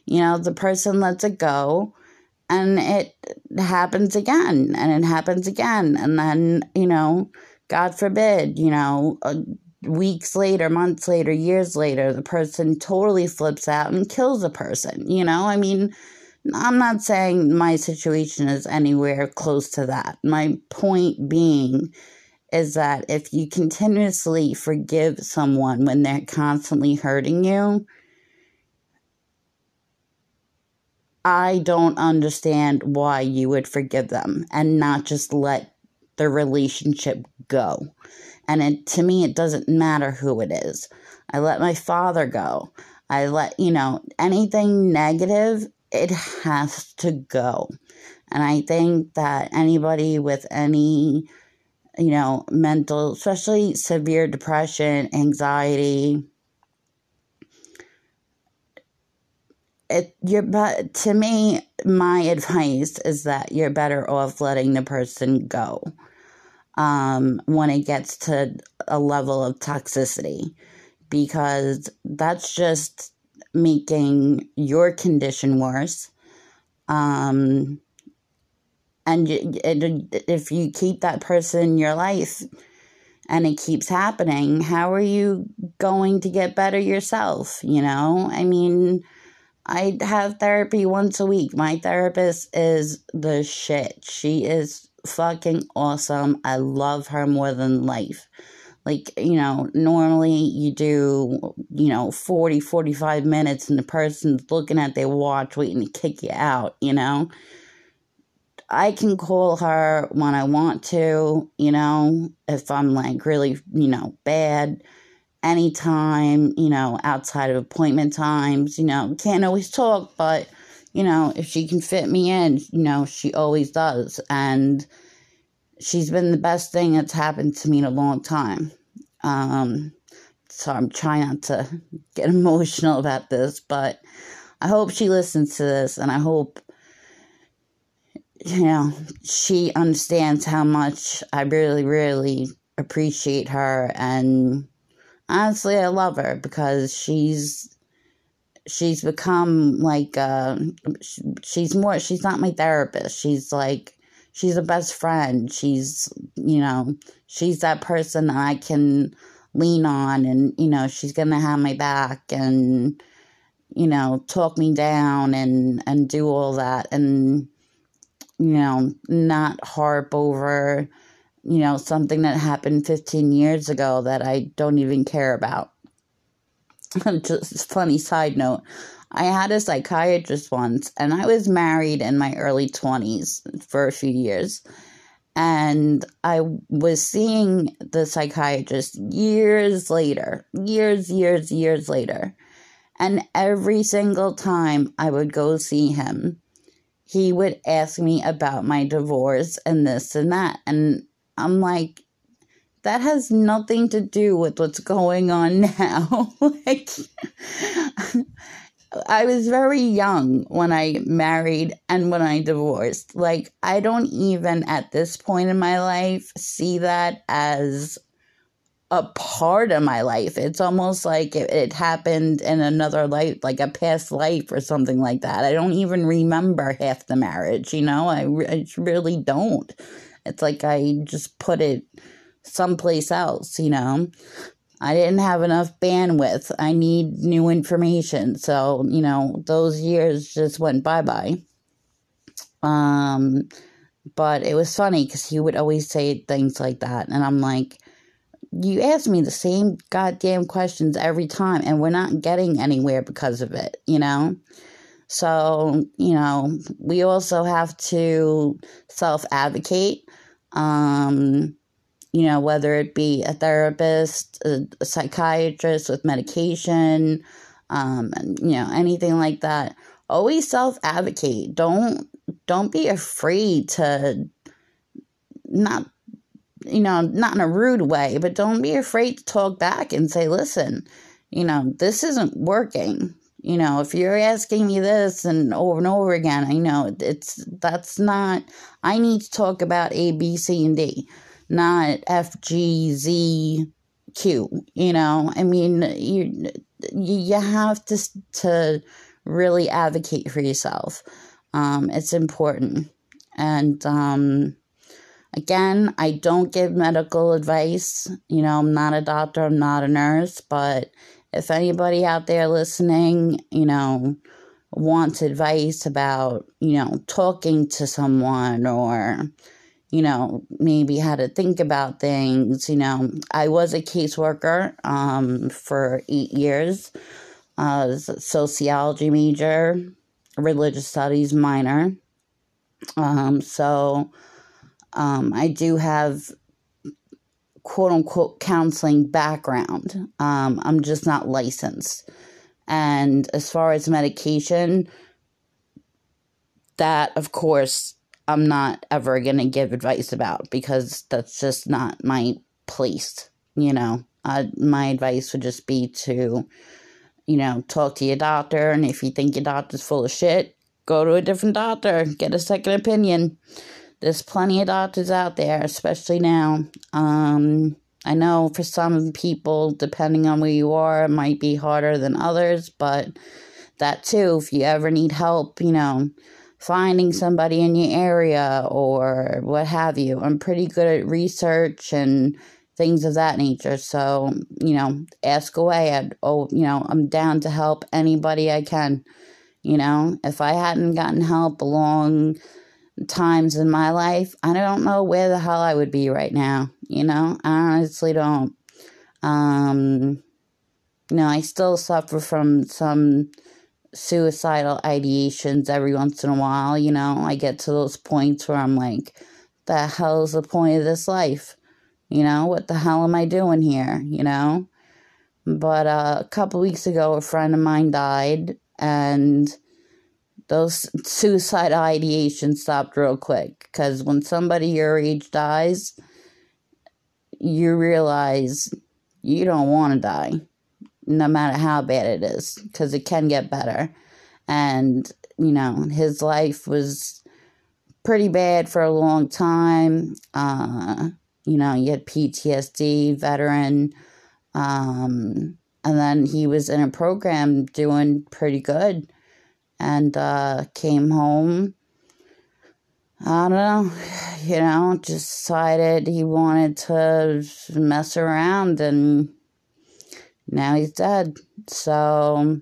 You 0.05 0.19
know, 0.19 0.37
the 0.37 0.53
person 0.53 0.99
lets 0.99 1.23
it 1.23 1.39
go, 1.39 1.95
and 2.53 2.79
it 2.79 3.15
happens 3.60 4.15
again, 4.15 4.74
and 4.75 5.03
it 5.03 5.07
happens 5.07 5.48
again, 5.48 5.98
and 5.98 6.17
then 6.19 6.62
you 6.75 6.88
know, 6.88 7.31
God 7.67 7.98
forbid, 7.98 8.60
you 8.60 8.72
know, 8.72 9.17
uh, 9.24 9.36
weeks 9.83 10.36
later, 10.36 10.69
months 10.69 11.07
later, 11.07 11.31
years 11.31 11.75
later, 11.75 12.13
the 12.13 12.22
person 12.22 12.79
totally 12.79 13.27
flips 13.27 13.67
out 13.67 13.93
and 13.93 14.10
kills 14.10 14.43
a 14.43 14.50
person. 14.50 15.10
You 15.10 15.25
know, 15.25 15.48
I 15.48 15.57
mean, 15.57 15.93
I'm 16.53 16.77
not 16.77 17.01
saying 17.01 17.55
my 17.55 17.75
situation 17.75 18.48
is 18.48 18.67
anywhere 18.67 19.27
close 19.27 19.69
to 19.72 19.86
that. 19.88 20.17
My 20.24 20.57
point 20.69 21.29
being 21.29 21.93
is 22.51 22.75
that 22.75 23.05
if 23.10 23.33
you 23.33 23.50
continuously 23.50 24.53
forgive 24.53 25.19
someone 25.19 25.86
when 25.86 26.03
they're 26.03 26.22
constantly 26.27 26.95
hurting 26.95 27.43
you, 27.43 27.86
I 31.25 31.60
don't 31.60 31.98
understand 31.98 32.84
why 32.84 33.22
you 33.22 33.50
would 33.50 33.68
forgive 33.68 34.10
them 34.10 34.46
and 34.51 34.80
not 34.80 35.06
just 35.06 35.34
let 35.34 35.74
the 36.18 36.30
relationship 36.30 37.25
go. 37.48 37.80
And 38.48 38.62
it, 38.62 38.86
to 38.88 39.03
me, 39.03 39.24
it 39.24 39.36
doesn't 39.36 39.70
matter 39.70 40.12
who 40.12 40.42
it 40.42 40.51
is. 40.51 40.89
I 41.32 41.39
let 41.39 41.62
my 41.62 41.74
father 41.74 42.27
go. 42.27 42.74
I 43.10 43.27
let, 43.27 43.58
you 43.60 43.72
know, 43.72 44.01
anything 44.20 44.92
negative, 44.92 45.68
it 45.92 46.12
has 46.44 46.94
to 46.96 47.12
go. 47.12 47.70
And 48.32 48.44
I 48.44 48.62
think 48.62 49.13
that 49.13 49.53
anybody 49.53 50.20
with 50.20 50.46
any, 50.51 51.30
you 51.98 52.12
know, 52.12 52.46
mental, 52.50 53.13
especially 53.13 53.75
severe 53.75 54.27
depression, 54.27 55.10
anxiety, 55.13 56.24
it 59.93 60.15
you're 60.25 60.41
but 60.41 60.93
to 60.93 61.13
me 61.13 61.62
my 61.85 62.21
advice 62.21 62.97
is 63.00 63.23
that 63.23 63.51
you're 63.51 63.69
better 63.69 64.09
off 64.09 64.41
letting 64.41 64.73
the 64.73 64.81
person 64.81 65.47
go 65.47 65.81
um, 66.77 67.41
when 67.45 67.69
it 67.69 67.85
gets 67.85 68.17
to 68.17 68.55
a 68.88 69.00
level 69.00 69.43
of 69.43 69.59
toxicity 69.59 70.53
because 71.09 71.89
that's 72.03 72.53
just 72.55 73.13
making 73.53 74.50
your 74.55 74.91
condition 74.91 75.59
worse. 75.59 76.09
Um, 76.88 77.79
and 79.05 79.27
if 79.29 80.51
you 80.51 80.71
keep 80.71 81.01
that 81.01 81.21
person 81.21 81.62
in 81.62 81.77
your 81.77 81.93
life 81.93 82.41
and 83.29 83.45
it 83.45 83.59
keeps 83.59 83.88
happening, 83.89 84.62
how 84.62 84.93
are 84.93 85.00
you 85.00 85.45
going 85.77 86.21
to 86.21 86.29
get 86.29 86.55
better 86.55 86.79
yourself? 86.79 87.59
You 87.63 87.81
know, 87.81 88.29
I 88.31 88.43
mean, 88.43 89.03
I 89.65 89.98
have 90.01 90.39
therapy 90.39 90.86
once 90.86 91.20
a 91.20 91.25
week. 91.25 91.55
My 91.55 91.77
therapist 91.79 92.55
is 92.55 93.03
the 93.13 93.43
shit. 93.43 94.03
She 94.03 94.46
is 94.46 94.89
fucking 95.05 95.63
awesome. 95.75 96.41
I 96.43 96.58
love 96.58 97.08
her 97.08 97.25
more 97.25 97.53
than 97.53 97.84
life. 97.84 98.27
Like, 98.86 99.17
you 99.17 99.36
know, 99.36 99.70
normally 99.74 100.34
you 100.34 100.74
do, 100.74 101.55
you 101.74 101.88
know, 101.88 102.12
40, 102.12 102.60
45 102.60 103.25
minutes 103.25 103.70
and 103.70 103.79
the 103.79 103.84
person's 103.84 104.43
looking 104.51 104.77
at 104.77 104.96
their 104.96 105.08
watch 105.08 105.55
waiting 105.55 105.86
to 105.86 106.00
kick 106.00 106.22
you 106.22 106.32
out, 106.34 106.75
you 106.82 106.91
know? 106.91 107.29
I 108.70 108.92
can 108.92 109.16
call 109.16 109.55
her 109.57 110.09
when 110.11 110.33
I 110.33 110.44
want 110.44 110.83
to, 110.85 111.50
you 111.57 111.72
know, 111.72 112.29
if 112.48 112.72
I'm 112.72 112.94
like 112.94 113.25
really, 113.25 113.57
you 113.72 113.87
know, 113.87 114.18
bad 114.25 114.83
anytime, 115.44 116.53
you 116.58 116.70
know, 116.70 117.00
outside 117.03 117.50
of 117.50 117.58
appointment 117.58 118.14
times, 118.14 118.79
you 118.79 118.86
know, 118.86 119.16
can't 119.20 119.46
always 119.46 119.70
talk, 119.70 120.16
but 120.18 120.48
you 120.94 121.03
know, 121.03 121.34
if 121.36 121.48
she 121.48 121.68
can 121.68 121.82
fit 121.82 122.08
me 122.08 122.29
in, 122.29 122.60
you 122.72 122.79
know, 122.79 123.06
she 123.06 123.34
always 123.34 123.72
does. 123.72 124.20
And 124.29 124.86
she's 125.79 126.12
been 126.12 126.32
the 126.32 126.38
best 126.38 126.72
thing 126.72 126.94
that's 126.94 127.12
happened 127.12 127.58
to 127.58 127.70
me 127.70 127.79
in 127.79 127.84
a 127.84 127.90
long 127.90 128.22
time. 128.22 128.72
Um, 129.24 129.92
so 130.50 130.72
I'm 130.72 130.90
trying 130.90 131.27
not 131.27 131.42
to 131.44 131.82
get 132.16 132.29
emotional 132.29 133.00
about 133.00 133.29
this, 133.29 133.60
but 133.60 134.00
I 134.62 134.68
hope 134.68 134.92
she 134.92 135.10
listens 135.10 135.58
to 135.58 135.64
this 135.64 135.98
and 135.98 136.12
I 136.12 136.20
hope, 136.20 136.60
you 138.46 138.64
know, 138.64 138.94
she 139.24 139.72
understands 139.75 140.46
how 140.46 140.64
much 140.64 141.24
I 141.34 141.42
really, 141.42 141.84
really 141.84 142.48
appreciate 142.77 143.50
her. 143.50 143.92
And 143.96 144.68
honestly, 145.29 145.77
I 145.77 145.88
love 145.88 146.18
her 146.18 146.40
because 146.42 146.98
she's 146.98 147.75
she's 148.68 149.03
become 149.03 149.79
like 149.79 150.18
uh, 150.18 150.57
she's 151.44 151.75
more 151.75 152.00
she's 152.00 152.24
not 152.24 152.40
my 152.40 152.51
therapist. 152.51 153.20
She's 153.20 153.51
like 153.51 153.98
she's 154.31 154.57
a 154.57 154.62
best 154.62 154.94
friend. 154.94 155.51
She's 155.51 156.12
you 156.36 156.59
know 156.59 156.96
she's 157.33 157.59
that 157.59 157.81
person 157.81 158.27
that 158.27 158.38
i 158.38 158.53
can 158.53 159.14
lean 159.55 159.86
on 159.86 160.25
and 160.25 160.53
you 160.57 160.68
know 160.68 160.88
she's 160.88 161.14
gonna 161.14 161.40
have 161.40 161.59
my 161.59 161.74
back 161.74 162.22
and 162.31 163.01
you 163.75 163.88
know 163.88 164.24
talk 164.27 164.57
me 164.57 164.74
down 164.74 165.33
and 165.33 165.83
and 165.88 166.07
do 166.07 166.27
all 166.27 166.53
that 166.53 166.88
and 166.92 167.48
you 168.38 168.53
know 168.53 168.94
not 169.07 169.59
harp 169.66 170.14
over 170.14 170.88
you 171.44 171.60
know 171.60 171.77
something 171.77 172.22
that 172.22 172.38
happened 172.38 172.86
15 172.88 173.32
years 173.32 173.70
ago 173.70 174.01
that 174.01 174.25
i 174.25 174.51
don't 174.56 174.79
even 174.79 175.06
care 175.06 175.34
about. 175.34 175.72
Just 177.24 177.70
funny 177.70 177.98
side 177.98 178.38
note 178.38 178.62
i 179.12 179.25
had 179.25 179.51
a 179.51 179.60
psychiatrist 179.60 180.51
once 180.51 180.92
and 180.98 181.14
i 181.14 181.25
was 181.25 181.50
married 181.50 182.01
in 182.01 182.18
my 182.18 182.34
early 182.36 182.70
20s 182.70 183.42
for 183.68 183.88
a 183.88 183.92
few 183.92 184.12
years 184.12 184.62
and 185.36 186.06
i 186.24 186.42
was 186.70 187.06
seeing 187.06 187.75
the 187.79 188.06
psychiatrist 188.06 188.96
years 189.12 189.90
later 189.90 190.46
years 190.53 191.12
years 191.12 191.51
years 191.51 191.90
later 191.90 192.36
and 193.00 193.24
every 193.34 193.82
single 193.82 194.36
time 194.36 194.94
i 195.00 195.10
would 195.10 195.34
go 195.34 195.58
see 195.58 195.88
him 195.88 196.40
he 197.06 197.34
would 197.34 197.60
ask 197.66 198.00
me 198.00 198.22
about 198.24 198.66
my 198.66 198.86
divorce 198.86 199.58
and 199.66 199.86
this 199.88 200.16
and 200.16 200.32
that 200.32 200.60
and 200.68 201.03
i'm 201.37 201.59
like 201.59 202.01
that 202.83 203.01
has 203.01 203.31
nothing 203.31 203.89
to 203.89 204.01
do 204.01 204.37
with 204.37 204.59
what's 204.59 204.79
going 204.79 205.31
on 205.31 205.61
now. 205.79 206.33
like, 206.65 206.89
I 209.07 209.25
was 209.25 209.48
very 209.48 209.81
young 209.81 210.43
when 210.50 210.72
I 210.72 211.00
married 211.05 211.74
and 211.89 212.11
when 212.11 212.22
I 212.22 212.41
divorced. 212.41 213.15
Like, 213.15 213.51
I 213.63 213.79
don't 213.79 214.07
even 214.07 214.63
at 214.63 214.91
this 214.91 215.17
point 215.17 215.50
in 215.50 215.57
my 215.57 215.81
life 215.81 216.31
see 216.37 216.77
that 216.79 217.24
as 217.27 217.98
a 218.91 219.03
part 219.15 219.72
of 219.72 219.81
my 219.81 220.01
life. 220.01 220.37
It's 220.37 220.61
almost 220.61 221.03
like 221.05 221.35
it, 221.35 221.50
it, 221.50 221.74
happened 221.74 222.41
in 222.41 222.61
another 222.61 223.07
life, 223.07 223.39
like 223.41 223.59
a 223.59 223.67
past 223.67 224.11
life 224.11 224.51
or 224.51 224.61
something 224.61 225.00
like 225.00 225.22
that. 225.22 225.43
I 225.43 225.53
don't 225.53 225.74
even 225.74 226.05
remember 226.05 226.77
half 226.79 227.07
the 227.07 227.15
marriage, 227.15 227.74
you 227.74 227.81
know? 227.81 228.07
I, 228.07 228.25
I 228.48 228.65
really 228.77 229.17
don't. 229.17 229.74
It's 230.25 230.42
like 230.42 230.64
I 230.64 230.96
just 231.03 231.40
put 231.40 231.62
it 231.62 231.83
someplace 232.44 233.12
else, 233.12 233.59
you 233.59 233.70
know. 233.70 234.07
I 234.81 234.94
didn't 234.94 235.20
have 235.20 235.44
enough 235.44 235.79
bandwidth. 235.79 236.51
I 236.59 236.74
need 236.74 237.14
new 237.20 237.50
information. 237.50 238.38
So, 238.38 238.86
you 238.88 239.01
know, 239.01 239.42
those 239.46 239.79
years 239.79 240.33
just 240.33 240.59
went 240.59 240.83
bye 240.83 241.01
bye. 241.01 241.42
Um, 242.62 243.48
but 244.16 244.44
it 244.44 244.55
was 244.55 244.75
funny 244.75 245.05
because 245.05 245.25
he 245.25 245.40
would 245.40 245.55
always 245.55 245.90
say 245.90 246.25
things 246.27 246.59
like 246.59 246.81
that. 246.81 247.07
And 247.07 247.24
I'm 247.24 247.40
like, 247.40 247.77
you 248.51 248.81
ask 248.81 249.07
me 249.07 249.22
the 249.22 249.31
same 249.31 249.77
goddamn 249.90 250.46
questions 250.46 250.98
every 250.98 251.27
time, 251.27 251.62
and 251.66 251.79
we're 251.79 251.90
not 251.90 252.22
getting 252.22 252.59
anywhere 252.59 253.01
because 253.01 253.42
of 253.42 253.53
it, 253.53 253.77
you 253.88 254.00
know? 254.00 254.36
So, 255.13 255.85
you 255.97 256.15
know, 256.15 256.57
we 256.79 257.03
also 257.03 257.43
have 257.43 257.77
to 257.77 258.59
self 258.89 259.25
advocate. 259.31 260.09
Um, 260.53 261.55
you 262.13 262.23
know, 262.25 262.39
whether 262.39 262.75
it 262.75 262.95
be 262.95 263.23
a 263.23 263.33
therapist, 263.33 264.41
a, 264.43 264.67
a 264.81 264.85
psychiatrist 264.85 265.89
with 265.89 266.03
medication, 266.05 267.23
um, 267.69 268.11
and, 268.15 268.39
you 268.39 268.53
know, 268.53 268.69
anything 268.73 269.19
like 269.19 269.41
that. 269.41 269.75
Always 270.09 270.49
self 270.49 270.79
advocate. 270.83 271.53
Don't 271.53 272.07
don't 272.47 272.71
be 272.71 272.87
afraid 272.87 273.69
to 273.69 274.27
not 275.45 275.85
you 276.65 276.79
know, 276.79 277.01
not 277.01 277.35
in 277.35 277.41
a 277.41 277.47
rude 277.47 277.83
way, 277.83 278.17
but 278.19 278.35
don't 278.35 278.61
be 278.61 278.75
afraid 278.75 279.17
to 279.19 279.25
talk 279.25 279.59
back 279.59 279.93
and 279.93 280.09
say, 280.09 280.27
listen, 280.29 280.87
you 281.29 281.43
know, 281.43 281.73
this 281.77 282.03
isn't 282.03 282.37
working. 282.37 283.13
You 283.44 283.58
know, 283.58 283.82
if 283.82 283.94
you're 283.94 284.18
asking 284.18 284.68
me 284.68 284.79
this 284.79 285.25
and 285.25 285.53
over 285.53 285.77
and 285.77 285.86
over 285.86 286.14
again, 286.14 286.46
I 286.46 286.53
know 286.53 286.96
it's 286.98 287.44
that's 287.60 288.00
not. 288.00 288.42
I 288.84 288.98
need 288.98 289.22
to 289.22 289.32
talk 289.32 289.62
about 289.62 289.92
A, 289.92 290.14
B, 290.14 290.38
C, 290.38 290.66
and 290.66 290.77
D, 290.77 291.10
not 291.50 292.00
F, 292.08 292.40
G, 292.40 292.94
Z, 292.94 293.66
Q. 294.16 294.50
You 294.75 294.94
know, 294.94 295.29
I 295.36 295.44
mean, 295.44 295.82
you 295.98 296.51
you 296.94 297.42
have 297.42 297.84
to 297.86 297.98
to 298.44 298.82
really 299.25 299.70
advocate 299.70 300.32
for 300.32 300.40
yourself. 300.40 301.03
Um, 301.53 301.90
it's 301.90 302.14
important, 302.14 302.90
and 303.36 303.86
um, 303.86 304.56
again, 305.36 305.94
I 305.98 306.12
don't 306.12 306.53
give 306.53 306.72
medical 306.72 307.34
advice. 307.34 308.08
You 308.29 308.42
know, 308.42 308.60
I'm 308.60 308.74
not 308.74 308.94
a 308.94 309.01
doctor. 309.01 309.44
I'm 309.44 309.60
not 309.60 309.84
a 309.84 309.90
nurse, 309.90 310.40
but 310.40 310.92
if 311.33 311.51
anybody 311.51 312.05
out 312.05 312.27
there 312.27 312.48
listening, 312.48 313.39
you 313.51 313.65
know, 313.65 314.15
wants 314.72 315.22
advice 315.22 315.85
about, 315.85 316.46
you 316.59 316.74
know, 316.74 317.00
talking 317.07 317.67
to 317.69 317.87
someone 317.87 318.65
or, 318.65 319.19
you 319.91 320.01
know, 320.01 320.43
maybe 320.59 320.98
how 320.98 321.15
to 321.15 321.27
think 321.27 321.59
about 321.59 322.00
things, 322.00 322.69
you 322.69 322.75
know, 322.75 323.11
I 323.31 323.48
was 323.48 323.74
a 323.74 323.81
caseworker 323.81 324.74
um, 324.83 325.50
for 325.50 326.01
eight 326.09 326.31
years, 326.31 326.91
uh, 327.57 327.96
sociology 327.98 329.09
major, 329.09 329.83
religious 330.37 330.87
studies 330.87 331.33
minor. 331.33 331.96
Um, 332.98 333.41
so 333.41 334.11
um, 334.93 335.33
I 335.33 335.48
do 335.48 335.77
have 335.77 336.31
quote 337.63 337.91
unquote 337.91 338.39
counseling 338.39 339.09
background. 339.09 340.09
Um, 340.19 340.59
I'm 340.63 340.81
just 340.81 341.05
not 341.05 341.27
licensed. 341.27 342.09
And 342.67 343.29
as 343.33 343.51
far 343.51 343.71
as 343.71 343.89
medication, 343.89 344.87
that 346.77 347.11
of 347.15 347.31
course 347.31 347.95
I'm 348.27 348.47
not 348.47 348.85
ever 348.89 349.19
going 349.19 349.37
to 349.37 349.45
give 349.45 349.73
advice 349.73 350.13
about 350.13 350.49
because 350.49 351.03
that's 351.09 351.39
just 351.39 351.69
not 351.69 352.03
my 352.03 352.35
place. 352.67 353.29
You 353.55 353.73
know, 353.73 354.05
my 354.57 354.87
advice 354.87 355.33
would 355.33 355.41
just 355.41 355.67
be 355.67 355.89
to, 355.89 356.47
you 357.27 357.37
know, 357.37 357.63
talk 357.67 357.95
to 357.95 358.05
your 358.05 358.15
doctor. 358.15 358.71
And 358.71 358.85
if 358.85 359.03
you 359.03 359.11
think 359.11 359.35
your 359.35 359.43
doctor's 359.43 359.83
full 359.83 360.05
of 360.05 360.11
shit, 360.11 360.55
go 360.85 361.03
to 361.03 361.15
a 361.15 361.21
different 361.21 361.55
doctor, 361.55 362.05
get 362.05 362.33
a 362.33 362.39
second 362.39 362.73
opinion. 362.73 363.37
There's 364.03 364.22
plenty 364.22 364.59
of 364.59 364.68
doctors 364.68 365.09
out 365.09 365.37
there, 365.37 365.61
especially 365.63 366.20
now. 366.20 366.66
Um, 366.92 367.77
I 368.03 368.16
know 368.16 368.51
for 368.53 368.61
some 368.61 369.13
people, 369.13 369.72
depending 369.72 370.27
on 370.27 370.42
where 370.42 370.50
you 370.50 370.74
are, 370.74 371.05
it 371.05 371.09
might 371.09 371.39
be 371.39 371.55
harder 371.55 371.98
than 371.98 372.18
others, 372.18 372.70
but 372.70 373.18
that 373.79 374.03
too, 374.03 374.42
if 374.44 374.51
you 374.51 374.63
ever 374.63 374.92
need 374.92 375.13
help, 375.13 375.61
you 375.61 375.72
know, 375.72 376.09
finding 376.59 377.13
somebody 377.13 377.61
in 377.61 377.75
your 377.75 377.98
area 377.98 378.68
or 378.70 379.39
what 379.42 379.68
have 379.68 379.98
you. 379.98 380.20
I'm 380.20 380.37
pretty 380.37 380.68
good 380.68 380.85
at 380.87 381.07
research 381.07 381.94
and 381.94 382.37
things 382.75 383.05
of 383.05 383.13
that 383.13 383.37
nature. 383.37 383.77
So, 383.77 384.33
you 384.59 384.74
know, 384.74 385.05
ask 385.24 385.55
away. 385.55 385.96
I'd, 385.96 386.18
oh, 386.22 386.50
you 386.51 386.63
know, 386.63 386.85
I'm 386.89 387.07
down 387.07 387.39
to 387.39 387.50
help 387.50 387.85
anybody 387.94 388.51
I 388.51 388.63
can. 388.63 389.05
You 389.61 389.77
know, 389.77 390.18
if 390.25 390.42
I 390.42 390.51
hadn't 390.51 390.96
gotten 390.96 391.22
help 391.22 391.61
along 391.61 392.35
times 393.07 393.55
in 393.55 393.70
my 393.70 393.92
life, 393.92 394.35
I 394.44 394.53
don't 394.53 394.83
know 394.83 395.03
where 395.03 395.29
the 395.29 395.39
hell 395.39 395.61
I 395.61 395.74
would 395.74 395.92
be 395.92 396.09
right 396.09 396.33
now. 396.33 396.70
You 396.87 397.03
know, 397.03 397.37
I 397.44 397.50
honestly 397.50 398.13
don't. 398.13 398.55
Um, 399.22 400.24
you 401.09 401.18
know, 401.18 401.27
I 401.27 401.42
still 401.42 401.77
suffer 401.77 402.20
from 402.20 402.63
some 402.66 403.31
suicidal 403.94 404.79
ideations 404.83 405.70
every 405.70 405.94
once 405.94 406.24
in 406.24 406.29
a 406.29 406.35
while. 406.35 406.77
You 406.77 406.92
know, 406.92 407.20
I 407.20 407.35
get 407.35 407.59
to 407.59 407.72
those 407.72 407.98
points 407.98 408.48
where 408.48 408.57
I'm 408.57 408.75
like, 408.75 409.16
the 409.66 409.87
hell 409.87 410.24
is 410.24 410.33
the 410.33 410.42
point 410.42 410.77
of 410.77 410.83
this 410.83 411.07
life? 411.07 411.55
You 412.09 412.24
know, 412.24 412.46
what 412.46 412.68
the 412.68 412.75
hell 412.75 413.03
am 413.03 413.16
I 413.16 413.25
doing 413.25 413.61
here? 413.61 414.01
You 414.03 414.24
know? 414.24 414.68
But 415.46 415.87
uh, 415.87 416.18
a 416.22 416.27
couple 416.29 416.59
weeks 416.59 416.87
ago, 416.87 417.13
a 417.13 417.22
friend 417.22 417.53
of 417.53 417.59
mine 417.59 417.92
died, 417.92 418.57
and 418.79 419.50
those 420.48 420.90
suicide 421.08 421.72
ideations 421.72 422.58
stopped 422.58 422.98
real 422.98 423.18
quick 423.18 423.70
because 423.72 424.03
when 424.03 424.22
somebody 424.22 424.68
your 424.68 424.98
age 424.98 425.32
dies, 425.32 426.00
you 427.40 427.75
realize 427.75 428.74
you 429.22 429.46
don't 429.46 429.70
want 429.70 429.94
to 429.94 430.00
die, 430.00 430.34
no 431.06 431.27
matter 431.27 431.58
how 431.58 431.82
bad 431.82 432.06
it 432.06 432.24
is, 432.24 432.56
because 432.64 432.94
it 432.94 433.06
can 433.06 433.27
get 433.27 433.50
better. 433.50 433.94
And, 434.48 435.10
you 435.38 435.51
know, 435.51 435.88
his 435.92 436.22
life 436.22 436.68
was 436.68 437.24
pretty 438.03 438.27
bad 438.27 438.70
for 438.70 438.82
a 438.82 438.92
long 438.92 439.29
time. 439.29 440.16
Uh, 440.34 441.10
you 441.46 441.58
know, 441.58 441.74
he 441.74 441.88
had 441.88 442.06
PTSD, 442.06 443.20
veteran. 443.20 443.94
Um, 444.53 445.58
and 445.86 445.98
then 445.98 446.25
he 446.25 446.48
was 446.48 446.70
in 446.70 446.82
a 446.82 446.90
program 446.90 447.66
doing 447.66 448.25
pretty 448.32 448.62
good 448.62 449.12
and 449.83 450.15
uh, 450.15 450.63
came 450.74 451.09
home. 451.09 451.74
I 453.25 453.50
don't 453.50 453.51
know, 453.51 453.91
you 454.43 454.59
know, 454.59 455.00
just 455.01 455.39
decided 455.39 456.07
he 456.07 456.24
wanted 456.24 456.77
to 456.77 457.46
mess 457.75 458.17
around 458.17 458.79
and 458.79 459.29
now 460.50 460.75
he's 460.75 460.91
dead. 460.91 461.37
So, 461.67 462.61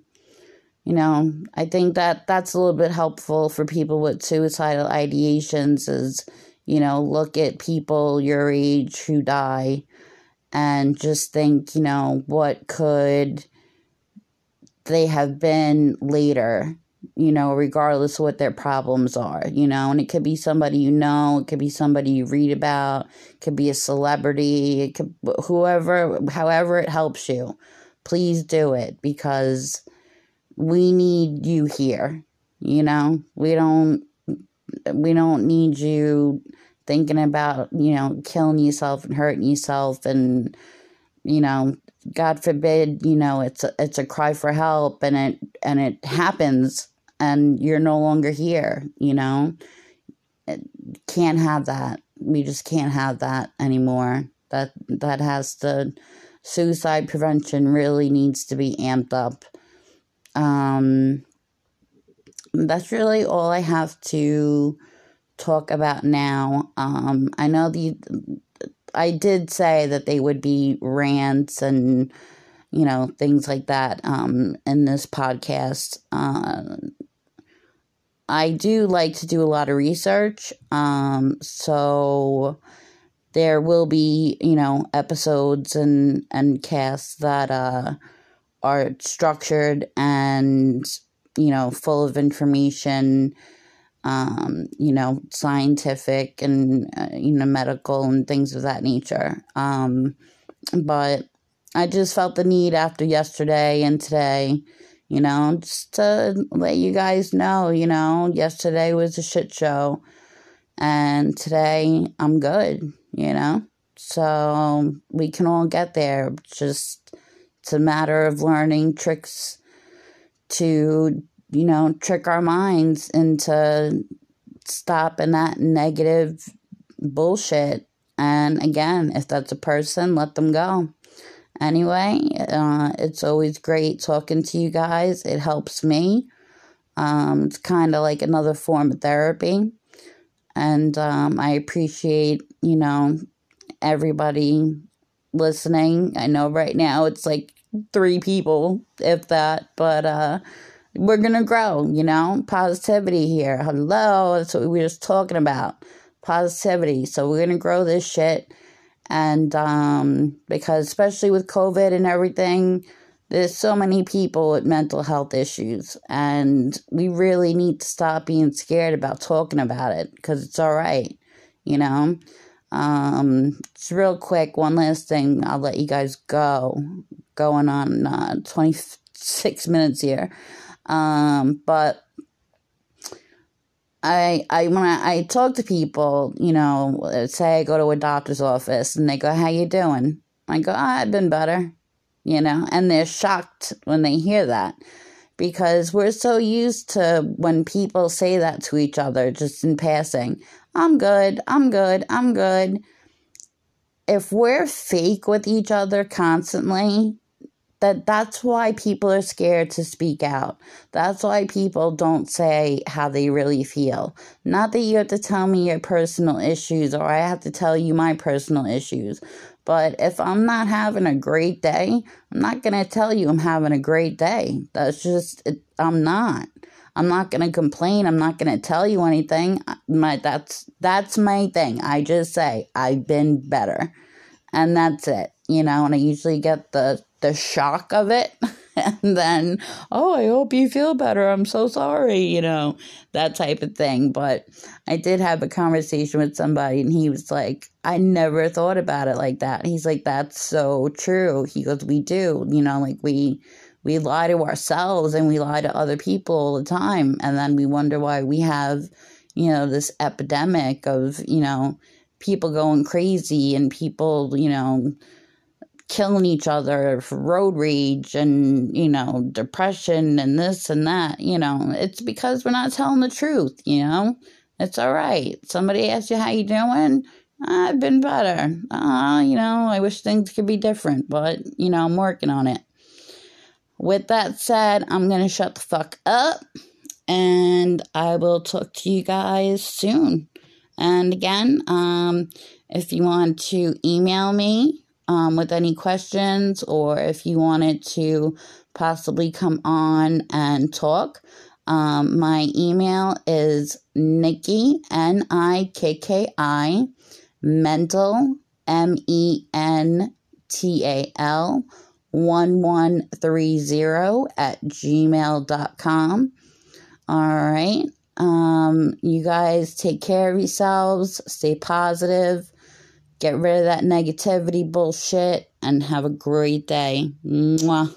you 0.84 0.93
know, 0.93 1.31
I 1.53 1.65
think 1.65 1.95
that 1.95 2.25
that's 2.27 2.53
a 2.53 2.60
little 2.60 2.75
bit 2.77 2.91
helpful 2.91 3.49
for 3.49 3.65
people 3.65 4.01
with 4.01 4.23
suicidal 4.23 4.88
ideations 4.88 5.89
is, 5.89 6.25
you 6.65 6.79
know, 6.79 7.01
look 7.01 7.38
at 7.38 7.60
people 7.60 8.19
your 8.19 8.51
age 8.51 8.99
who 9.01 9.21
die 9.21 9.84
and 10.51 10.99
just 10.99 11.34
think, 11.34 11.75
you 11.75 11.81
know, 11.81 12.23
what 12.25 12.67
could 12.67 13.45
they 14.86 15.05
have 15.05 15.39
been 15.39 15.97
later 16.01 16.77
you 17.15 17.31
know, 17.31 17.53
regardless 17.53 18.19
of 18.19 18.23
what 18.23 18.37
their 18.37 18.51
problems 18.51 19.17
are, 19.17 19.43
you 19.51 19.67
know, 19.67 19.91
and 19.91 19.99
it 19.99 20.07
could 20.09 20.23
be 20.23 20.35
somebody 20.35 20.77
you 20.77 20.91
know, 20.91 21.39
it 21.39 21.47
could 21.47 21.59
be 21.59 21.69
somebody 21.69 22.11
you 22.11 22.25
read 22.25 22.51
about, 22.51 23.07
it 23.29 23.41
could 23.41 23.55
be 23.55 23.69
a 23.69 23.73
celebrity, 23.73 24.81
it 24.81 24.95
could 24.95 25.13
whoever, 25.45 26.19
however 26.29 26.79
it 26.79 26.89
helps 26.89 27.27
you, 27.27 27.57
please 28.03 28.43
do 28.43 28.73
it 28.73 29.01
because 29.01 29.81
we 30.55 30.91
need 30.91 31.45
you 31.45 31.65
here, 31.65 32.23
you 32.59 32.83
know, 32.83 33.23
we 33.35 33.55
don't, 33.55 34.03
we 34.93 35.13
don't 35.13 35.47
need 35.47 35.79
you 35.79 36.41
thinking 36.85 37.19
about, 37.19 37.69
you 37.71 37.95
know, 37.95 38.21
killing 38.25 38.59
yourself 38.59 39.05
and 39.05 39.15
hurting 39.15 39.43
yourself 39.43 40.05
and, 40.05 40.55
you 41.23 41.41
know, 41.41 41.75
God 42.13 42.43
forbid, 42.43 43.05
you 43.05 43.15
know, 43.15 43.41
it's 43.41 43.63
a, 43.63 43.73
it's 43.77 43.97
a 43.97 44.05
cry 44.05 44.33
for 44.33 44.51
help 44.51 45.03
and 45.03 45.15
it, 45.15 45.39
and 45.63 45.79
it 45.79 46.03
happens 46.03 46.87
and 47.21 47.60
you're 47.60 47.79
no 47.79 47.99
longer 47.99 48.31
here, 48.31 48.89
you 48.97 49.13
know? 49.13 49.53
It 50.47 50.62
can't 51.07 51.39
have 51.39 51.65
that. 51.67 52.01
We 52.19 52.43
just 52.43 52.65
can't 52.65 52.91
have 52.91 53.19
that 53.19 53.51
anymore. 53.60 54.25
That 54.49 54.71
that 54.89 55.21
has 55.21 55.55
to 55.57 55.93
suicide 56.43 57.07
prevention 57.07 57.67
really 57.69 58.10
needs 58.10 58.45
to 58.45 58.55
be 58.55 58.75
amped 58.79 59.13
up. 59.13 59.45
Um 60.36 61.23
that's 62.53 62.91
really 62.91 63.23
all 63.23 63.49
I 63.49 63.60
have 63.60 63.99
to 64.01 64.77
talk 65.38 65.71
about 65.71 66.03
now. 66.03 66.71
Um 66.75 67.29
I 67.38 67.47
know 67.47 67.69
the 67.69 67.95
I 68.93 69.12
did 69.12 69.49
say 69.49 69.88
that 69.88 70.05
they 70.05 70.19
would 70.19 70.41
be 70.41 70.77
rants 70.81 71.62
and 71.62 72.12
you 72.71 72.86
know 72.86 73.12
things 73.19 73.47
like 73.47 73.67
that 73.67 74.01
um 74.03 74.55
in 74.65 74.86
this 74.86 75.05
podcast 75.05 75.97
uh 76.12 76.75
I 78.32 78.52
do 78.52 78.88
like 78.88 79.15
to 79.17 79.28
do 79.28 79.41
a 79.41 79.44
lot 79.44 79.67
of 79.67 79.76
research. 79.76 80.54
Um, 80.72 81.36
so 81.41 82.60
there 83.34 83.60
will 83.60 83.86
be, 83.86 84.38
you 84.39 84.56
know, 84.56 84.86
episodes 84.94 85.76
and, 85.76 86.26
and 86.32 86.63
casts 86.63 87.15
that 87.15 87.52
uh, 87.52 87.96
are 88.63 88.91
structured 89.00 89.88
and, 89.98 90.86
you 91.38 91.50
know, 91.50 91.72
full 91.72 92.06
of 92.06 92.15
information, 92.15 93.34
um, 94.06 94.67
you 94.80 94.94
know, 94.94 95.22
scientific 95.30 96.41
and, 96.41 96.89
uh, 96.96 97.10
you 97.12 97.34
know, 97.34 97.46
medical 97.46 98.06
and 98.06 98.30
things 98.30 98.56
of 98.56 98.62
that 98.62 98.82
nature. 98.82 99.44
Um, 99.58 100.15
but 100.74 101.24
I 101.76 101.86
just 101.86 102.15
felt 102.15 102.36
the 102.36 102.46
need 102.46 102.74
after 102.74 103.04
yesterday 103.04 103.84
and 103.84 104.00
today 104.00 104.63
you 105.12 105.19
know, 105.19 105.58
just 105.60 105.95
to 105.95 106.45
let 106.52 106.78
you 106.78 106.93
guys 106.93 107.34
know, 107.34 107.67
you 107.67 107.86
know, 107.86 108.32
yesterday 108.34 108.93
was 108.93 109.17
a 109.17 109.21
shit 109.21 109.54
show 109.54 110.02
and 110.78 111.36
today 111.36 112.08
I'm 112.17 112.39
good, 112.39 112.93
you 113.12 113.34
know. 113.34 113.62
So 113.97 114.95
we 115.10 115.30
can 115.30 115.47
all 115.47 115.67
get 115.67 115.95
there. 115.95 116.34
Just 116.50 117.13
It's 117.60 117.74
a 117.74 117.80
matter 117.80 118.26
of 118.26 118.41
learning 118.41 118.95
tricks 118.95 119.58
to, 120.52 121.21
you 121.52 121.65
know, 121.65 121.93
trick 122.00 122.26
our 122.30 122.41
minds 122.41 123.10
into 123.10 124.06
stopping 124.65 125.32
that 125.32 125.60
negative 125.60 126.47
bullshit. 127.00 127.86
And 128.17 128.63
again, 128.63 129.12
if 129.13 129.28
that's 129.28 129.52
a 129.52 129.58
person, 129.58 130.15
let 130.15 130.36
them 130.36 130.54
go. 130.54 130.88
Anyway, 131.62 132.19
uh, 132.50 132.91
it's 133.00 133.24
always 133.24 133.60
great 133.60 134.02
talking 134.02 134.43
to 134.43 134.58
you 134.58 134.71
guys. 134.71 135.24
It 135.24 135.39
helps 135.39 135.84
me. 135.84 136.28
Um, 136.97 137.45
it's 137.45 137.58
kind 137.58 137.95
of 137.95 138.02
like 138.02 138.24
another 138.24 138.56
form 138.56 138.91
of 138.91 139.02
therapy. 139.02 139.71
And 140.56 140.97
um, 140.97 141.39
I 141.39 141.52
appreciate, 141.52 142.41
you 142.62 142.76
know, 142.76 143.19
everybody 143.82 144.76
listening. 145.34 146.13
I 146.17 146.28
know 146.28 146.50
right 146.50 146.76
now 146.76 147.06
it's 147.06 147.26
like 147.26 147.54
three 147.93 148.19
people, 148.19 148.84
if 149.00 149.28
that, 149.30 149.69
but 149.78 150.06
uh, 150.06 150.39
we're 150.95 151.17
going 151.17 151.34
to 151.34 151.43
grow, 151.43 151.88
you 151.91 152.04
know, 152.04 152.43
positivity 152.47 153.28
here. 153.28 153.63
Hello, 153.63 154.38
that's 154.38 154.54
what 154.54 154.63
we 154.63 154.80
were 154.80 154.86
just 154.86 155.04
talking 155.04 155.38
about. 155.38 155.86
Positivity. 156.24 157.06
So 157.06 157.30
we're 157.30 157.38
going 157.45 157.50
to 157.50 157.58
grow 157.58 157.84
this 157.84 158.06
shit. 158.10 158.54
And 159.12 159.54
um, 159.56 160.38
because, 160.47 160.88
especially 160.88 161.32
with 161.32 161.47
COVID 161.47 161.91
and 161.91 162.08
everything, 162.08 162.86
there's 163.30 163.56
so 163.56 163.76
many 163.76 164.04
people 164.04 164.52
with 164.52 164.65
mental 164.65 165.04
health 165.04 165.34
issues, 165.34 165.97
and 166.10 166.80
we 166.91 167.10
really 167.10 167.54
need 167.54 167.82
to 167.82 167.88
stop 167.88 168.26
being 168.26 168.54
scared 168.54 168.93
about 168.93 169.19
talking 169.19 169.60
about 169.60 169.91
it 169.91 170.15
because 170.15 170.45
it's 170.45 170.60
all 170.60 170.74
right, 170.74 171.17
you 171.65 171.78
know. 171.78 172.17
Um, 172.71 173.60
just 173.76 173.91
real 173.91 174.17
quick, 174.17 174.56
one 174.56 174.76
last 174.76 175.10
thing, 175.10 175.45
I'll 175.45 175.60
let 175.60 175.78
you 175.78 175.88
guys 175.88 176.15
go. 176.15 176.82
Going 177.36 177.67
on 177.67 178.08
uh, 178.08 178.36
26 178.45 179.67
minutes 179.67 180.00
here. 180.02 180.32
Um, 180.86 181.62
but 181.65 182.06
I 184.03 184.45
I 184.49 184.67
when 184.67 184.77
I, 184.83 185.13
I 185.13 185.23
talk 185.23 185.55
to 185.55 185.63
people, 185.63 186.33
you 186.39 186.53
know, 186.53 186.99
say 187.27 187.59
I 187.59 187.63
go 187.63 187.77
to 187.77 187.91
a 187.91 187.95
doctor's 187.95 188.41
office 188.41 188.95
and 188.95 189.09
they 189.09 189.17
go, 189.17 189.33
"How 189.33 189.49
you 189.49 189.65
doing?" 189.67 190.21
I 190.47 190.59
go, 190.59 190.71
oh, 190.71 190.75
"I've 190.75 191.11
been 191.11 191.29
better," 191.29 191.71
you 192.23 192.41
know, 192.41 192.67
and 192.71 192.89
they're 192.89 193.05
shocked 193.05 193.73
when 193.85 194.01
they 194.01 194.17
hear 194.17 194.45
that 194.47 194.75
because 195.37 195.93
we're 195.93 196.11
so 196.11 196.37
used 196.37 196.89
to 196.91 197.23
when 197.37 197.65
people 197.65 198.09
say 198.09 198.37
that 198.37 198.63
to 198.63 198.77
each 198.77 198.99
other 198.99 199.31
just 199.31 199.63
in 199.63 199.77
passing. 199.77 200.39
I'm 200.75 200.97
good. 200.97 201.39
I'm 201.47 201.69
good. 201.71 202.05
I'm 202.09 202.33
good. 202.33 202.83
If 204.07 204.31
we're 204.31 204.67
fake 204.67 205.27
with 205.27 205.47
each 205.47 205.71
other 205.71 206.03
constantly, 206.03 207.17
that 207.82 208.06
that's 208.06 208.44
why 208.44 208.72
people 208.74 209.12
are 209.12 209.24
scared 209.24 209.72
to 209.72 209.84
speak 209.84 210.24
out. 210.24 210.60
That's 210.91 211.24
why 211.24 211.48
people 211.48 211.91
don't 211.91 212.30
say 212.30 212.82
how 212.88 213.10
they 213.10 213.30
really 213.30 213.63
feel. 213.63 214.15
Not 214.46 214.72
that 214.72 214.80
you 214.80 214.98
have 214.98 215.08
to 215.08 215.17
tell 215.17 215.48
me 215.48 215.67
your 215.70 215.80
personal 215.80 216.39
issues 216.39 216.94
or 216.94 217.04
I 217.04 217.17
have 217.17 217.41
to 217.41 217.52
tell 217.52 217.76
you 217.76 217.94
my 217.94 218.13
personal 218.13 218.67
issues. 218.67 219.20
But 219.65 219.96
if 220.00 220.20
I'm 220.20 220.46
not 220.46 220.67
having 220.67 221.08
a 221.08 221.15
great 221.15 221.62
day, 221.62 222.04
I'm 222.32 222.39
not 222.39 222.62
going 222.62 222.74
to 222.74 222.89
tell 222.89 223.13
you 223.13 223.30
I'm 223.30 223.39
having 223.39 223.72
a 223.72 223.80
great 223.80 224.17
day. 224.17 224.62
That's 224.74 225.02
just 225.02 225.41
it, 225.48 225.62
I'm 225.80 226.04
not. 226.04 226.48
I'm 226.96 227.08
not 227.08 227.32
going 227.32 227.41
to 227.41 227.52
complain. 227.52 228.06
I'm 228.06 228.17
not 228.20 228.38
going 228.38 228.52
to 228.52 228.60
tell 228.60 228.88
you 228.88 229.04
anything. 229.04 229.63
My 229.88 230.17
that's 230.17 230.70
that's 230.82 231.17
my 231.17 231.48
thing. 231.48 231.82
I 231.82 232.04
just 232.04 232.34
say 232.34 232.70
I've 232.76 233.08
been 233.08 233.48
better. 233.48 233.94
And 234.54 234.76
that's 234.76 235.08
it. 235.08 235.32
You 235.48 235.63
know, 235.63 235.86
and 235.86 235.96
I 235.96 235.98
usually 235.98 236.39
get 236.39 236.72
the 236.74 237.02
the 237.21 237.34
shock 237.34 237.93
of 237.93 238.10
it 238.12 238.36
and 238.75 239.17
then 239.17 239.57
oh 239.91 240.13
i 240.13 240.27
hope 240.27 240.53
you 240.53 240.69
feel 240.69 240.93
better. 240.93 241.27
I'm 241.27 241.45
so 241.45 241.67
sorry 241.67 242.19
you 242.19 242.41
know 242.41 242.77
that 243.13 243.36
type 243.36 243.62
of 243.62 243.75
thing. 243.75 244.12
But 244.12 244.47
i 244.88 244.97
did 244.97 245.19
have 245.19 245.43
a 245.43 245.47
conversation 245.47 246.19
with 246.19 246.36
somebody 246.36 246.81
and 246.81 246.91
he 246.91 247.10
was 247.10 247.31
like 247.31 247.69
i 247.84 247.97
never 247.97 248.49
thought 248.49 248.77
about 248.77 249.07
it 249.07 249.17
like 249.17 249.39
that. 249.39 249.65
He's 249.65 249.86
like 249.86 250.03
that's 250.03 250.39
so 250.39 250.89
true. 250.89 251.45
He 251.45 251.63
goes 251.63 251.84
we 251.84 252.01
do 252.01 252.45
you 252.49 252.62
know 252.62 252.79
like 252.79 252.97
we 253.01 253.41
we 253.84 253.97
lie 253.99 254.27
to 254.27 254.43
ourselves 254.43 255.13
and 255.13 255.27
we 255.27 255.39
lie 255.39 255.62
to 255.62 255.75
other 255.75 255.97
people 255.97 256.36
all 256.36 256.57
the 256.57 256.63
time. 256.63 257.17
And 257.21 257.36
then 257.38 257.55
we 257.55 257.65
wonder 257.65 257.99
why 257.99 258.23
we 258.23 258.39
have 258.41 258.84
you 259.36 259.49
know 259.51 259.65
this 259.65 259.91
epidemic 259.99 260.88
of 260.88 261.19
you 261.27 261.41
know 261.41 261.79
people 262.19 262.51
going 262.51 262.84
crazy 262.84 263.55
and 263.55 263.71
people 263.71 264.36
you 264.38 264.49
know 264.49 264.93
killing 265.91 266.25
each 266.25 266.47
other 266.47 267.04
road 267.12 267.58
rage 267.58 268.15
and, 268.15 268.75
you 268.75 268.88
know, 268.88 269.27
depression 269.34 270.19
and 270.19 270.39
this 270.39 270.69
and 270.69 270.88
that, 270.88 271.19
you 271.19 271.38
know, 271.38 271.73
it's 271.75 271.99
because 271.99 272.45
we're 272.45 272.51
not 272.51 272.71
telling 272.71 273.01
the 273.01 273.10
truth, 273.10 273.62
you 273.65 273.84
know? 273.84 274.15
It's 274.58 274.80
all 274.80 274.93
right. 274.93 275.38
Somebody 275.43 275.89
asks 275.89 276.10
you 276.10 276.15
how 276.15 276.30
you 276.30 276.45
doing? 276.45 277.04
I've 277.45 277.82
been 277.82 277.99
better. 277.99 278.56
Uh, 278.71 279.21
you 279.25 279.36
know, 279.36 279.67
I 279.67 279.82
wish 279.82 280.01
things 280.01 280.32
could 280.32 280.45
be 280.45 280.56
different, 280.56 281.10
but, 281.10 281.39
you 281.58 281.69
know, 281.69 281.84
I'm 281.84 281.97
working 281.97 282.30
on 282.30 282.47
it. 282.47 282.62
With 283.77 284.08
that 284.08 284.39
said, 284.39 284.86
I'm 284.88 285.10
going 285.10 285.23
to 285.23 285.30
shut 285.30 285.56
the 285.56 285.62
fuck 285.62 285.99
up 286.06 286.39
and 287.06 287.82
I 287.93 288.15
will 288.15 288.39
talk 288.39 288.73
to 288.75 288.89
you 288.89 289.04
guys 289.04 289.62
soon. 289.62 290.30
And 290.77 291.12
again, 291.12 291.63
um, 291.67 292.30
if 292.69 292.93
you 292.93 293.04
want 293.04 293.39
to 293.49 293.75
email 293.84 294.32
me, 294.32 294.86
um, 295.12 295.36
with 295.36 295.52
any 295.52 295.76
questions 295.76 296.63
or 296.63 296.97
if 296.97 297.26
you 297.26 297.38
wanted 297.38 297.86
to 297.86 298.38
possibly 298.74 299.30
come 299.30 299.60
on 299.65 300.21
and 300.32 300.74
talk. 300.74 301.21
Um, 301.67 302.17
my 302.17 302.47
email 302.56 303.17
is 303.28 303.76
Nikki, 303.93 304.80
N 304.89 305.28
I 305.30 305.69
K 305.74 305.95
K 305.95 306.34
I, 306.38 306.88
mental, 307.41 308.38
M 308.67 308.95
E 309.06 309.47
N 309.54 310.15
T 310.47 310.86
A 310.86 311.12
L, 311.19 311.65
1130 312.12 314.34
at 314.38 314.63
gmail.com. 314.63 316.32
All 317.10 317.52
right. 317.52 317.84
Um, 318.17 318.93
you 319.02 319.24
guys 319.24 319.74
take 319.76 320.02
care 320.02 320.32
of 320.32 320.39
yourselves, 320.39 321.21
stay 321.28 321.56
positive 321.56 322.50
Get 323.21 323.38
rid 323.38 323.60
of 323.60 323.65
that 323.65 323.86
negativity 323.86 324.69
bullshit 324.69 325.51
and 325.63 325.84
have 325.84 326.05
a 326.05 326.10
great 326.12 326.67
day. 326.67 327.12
Mwah. 327.25 327.95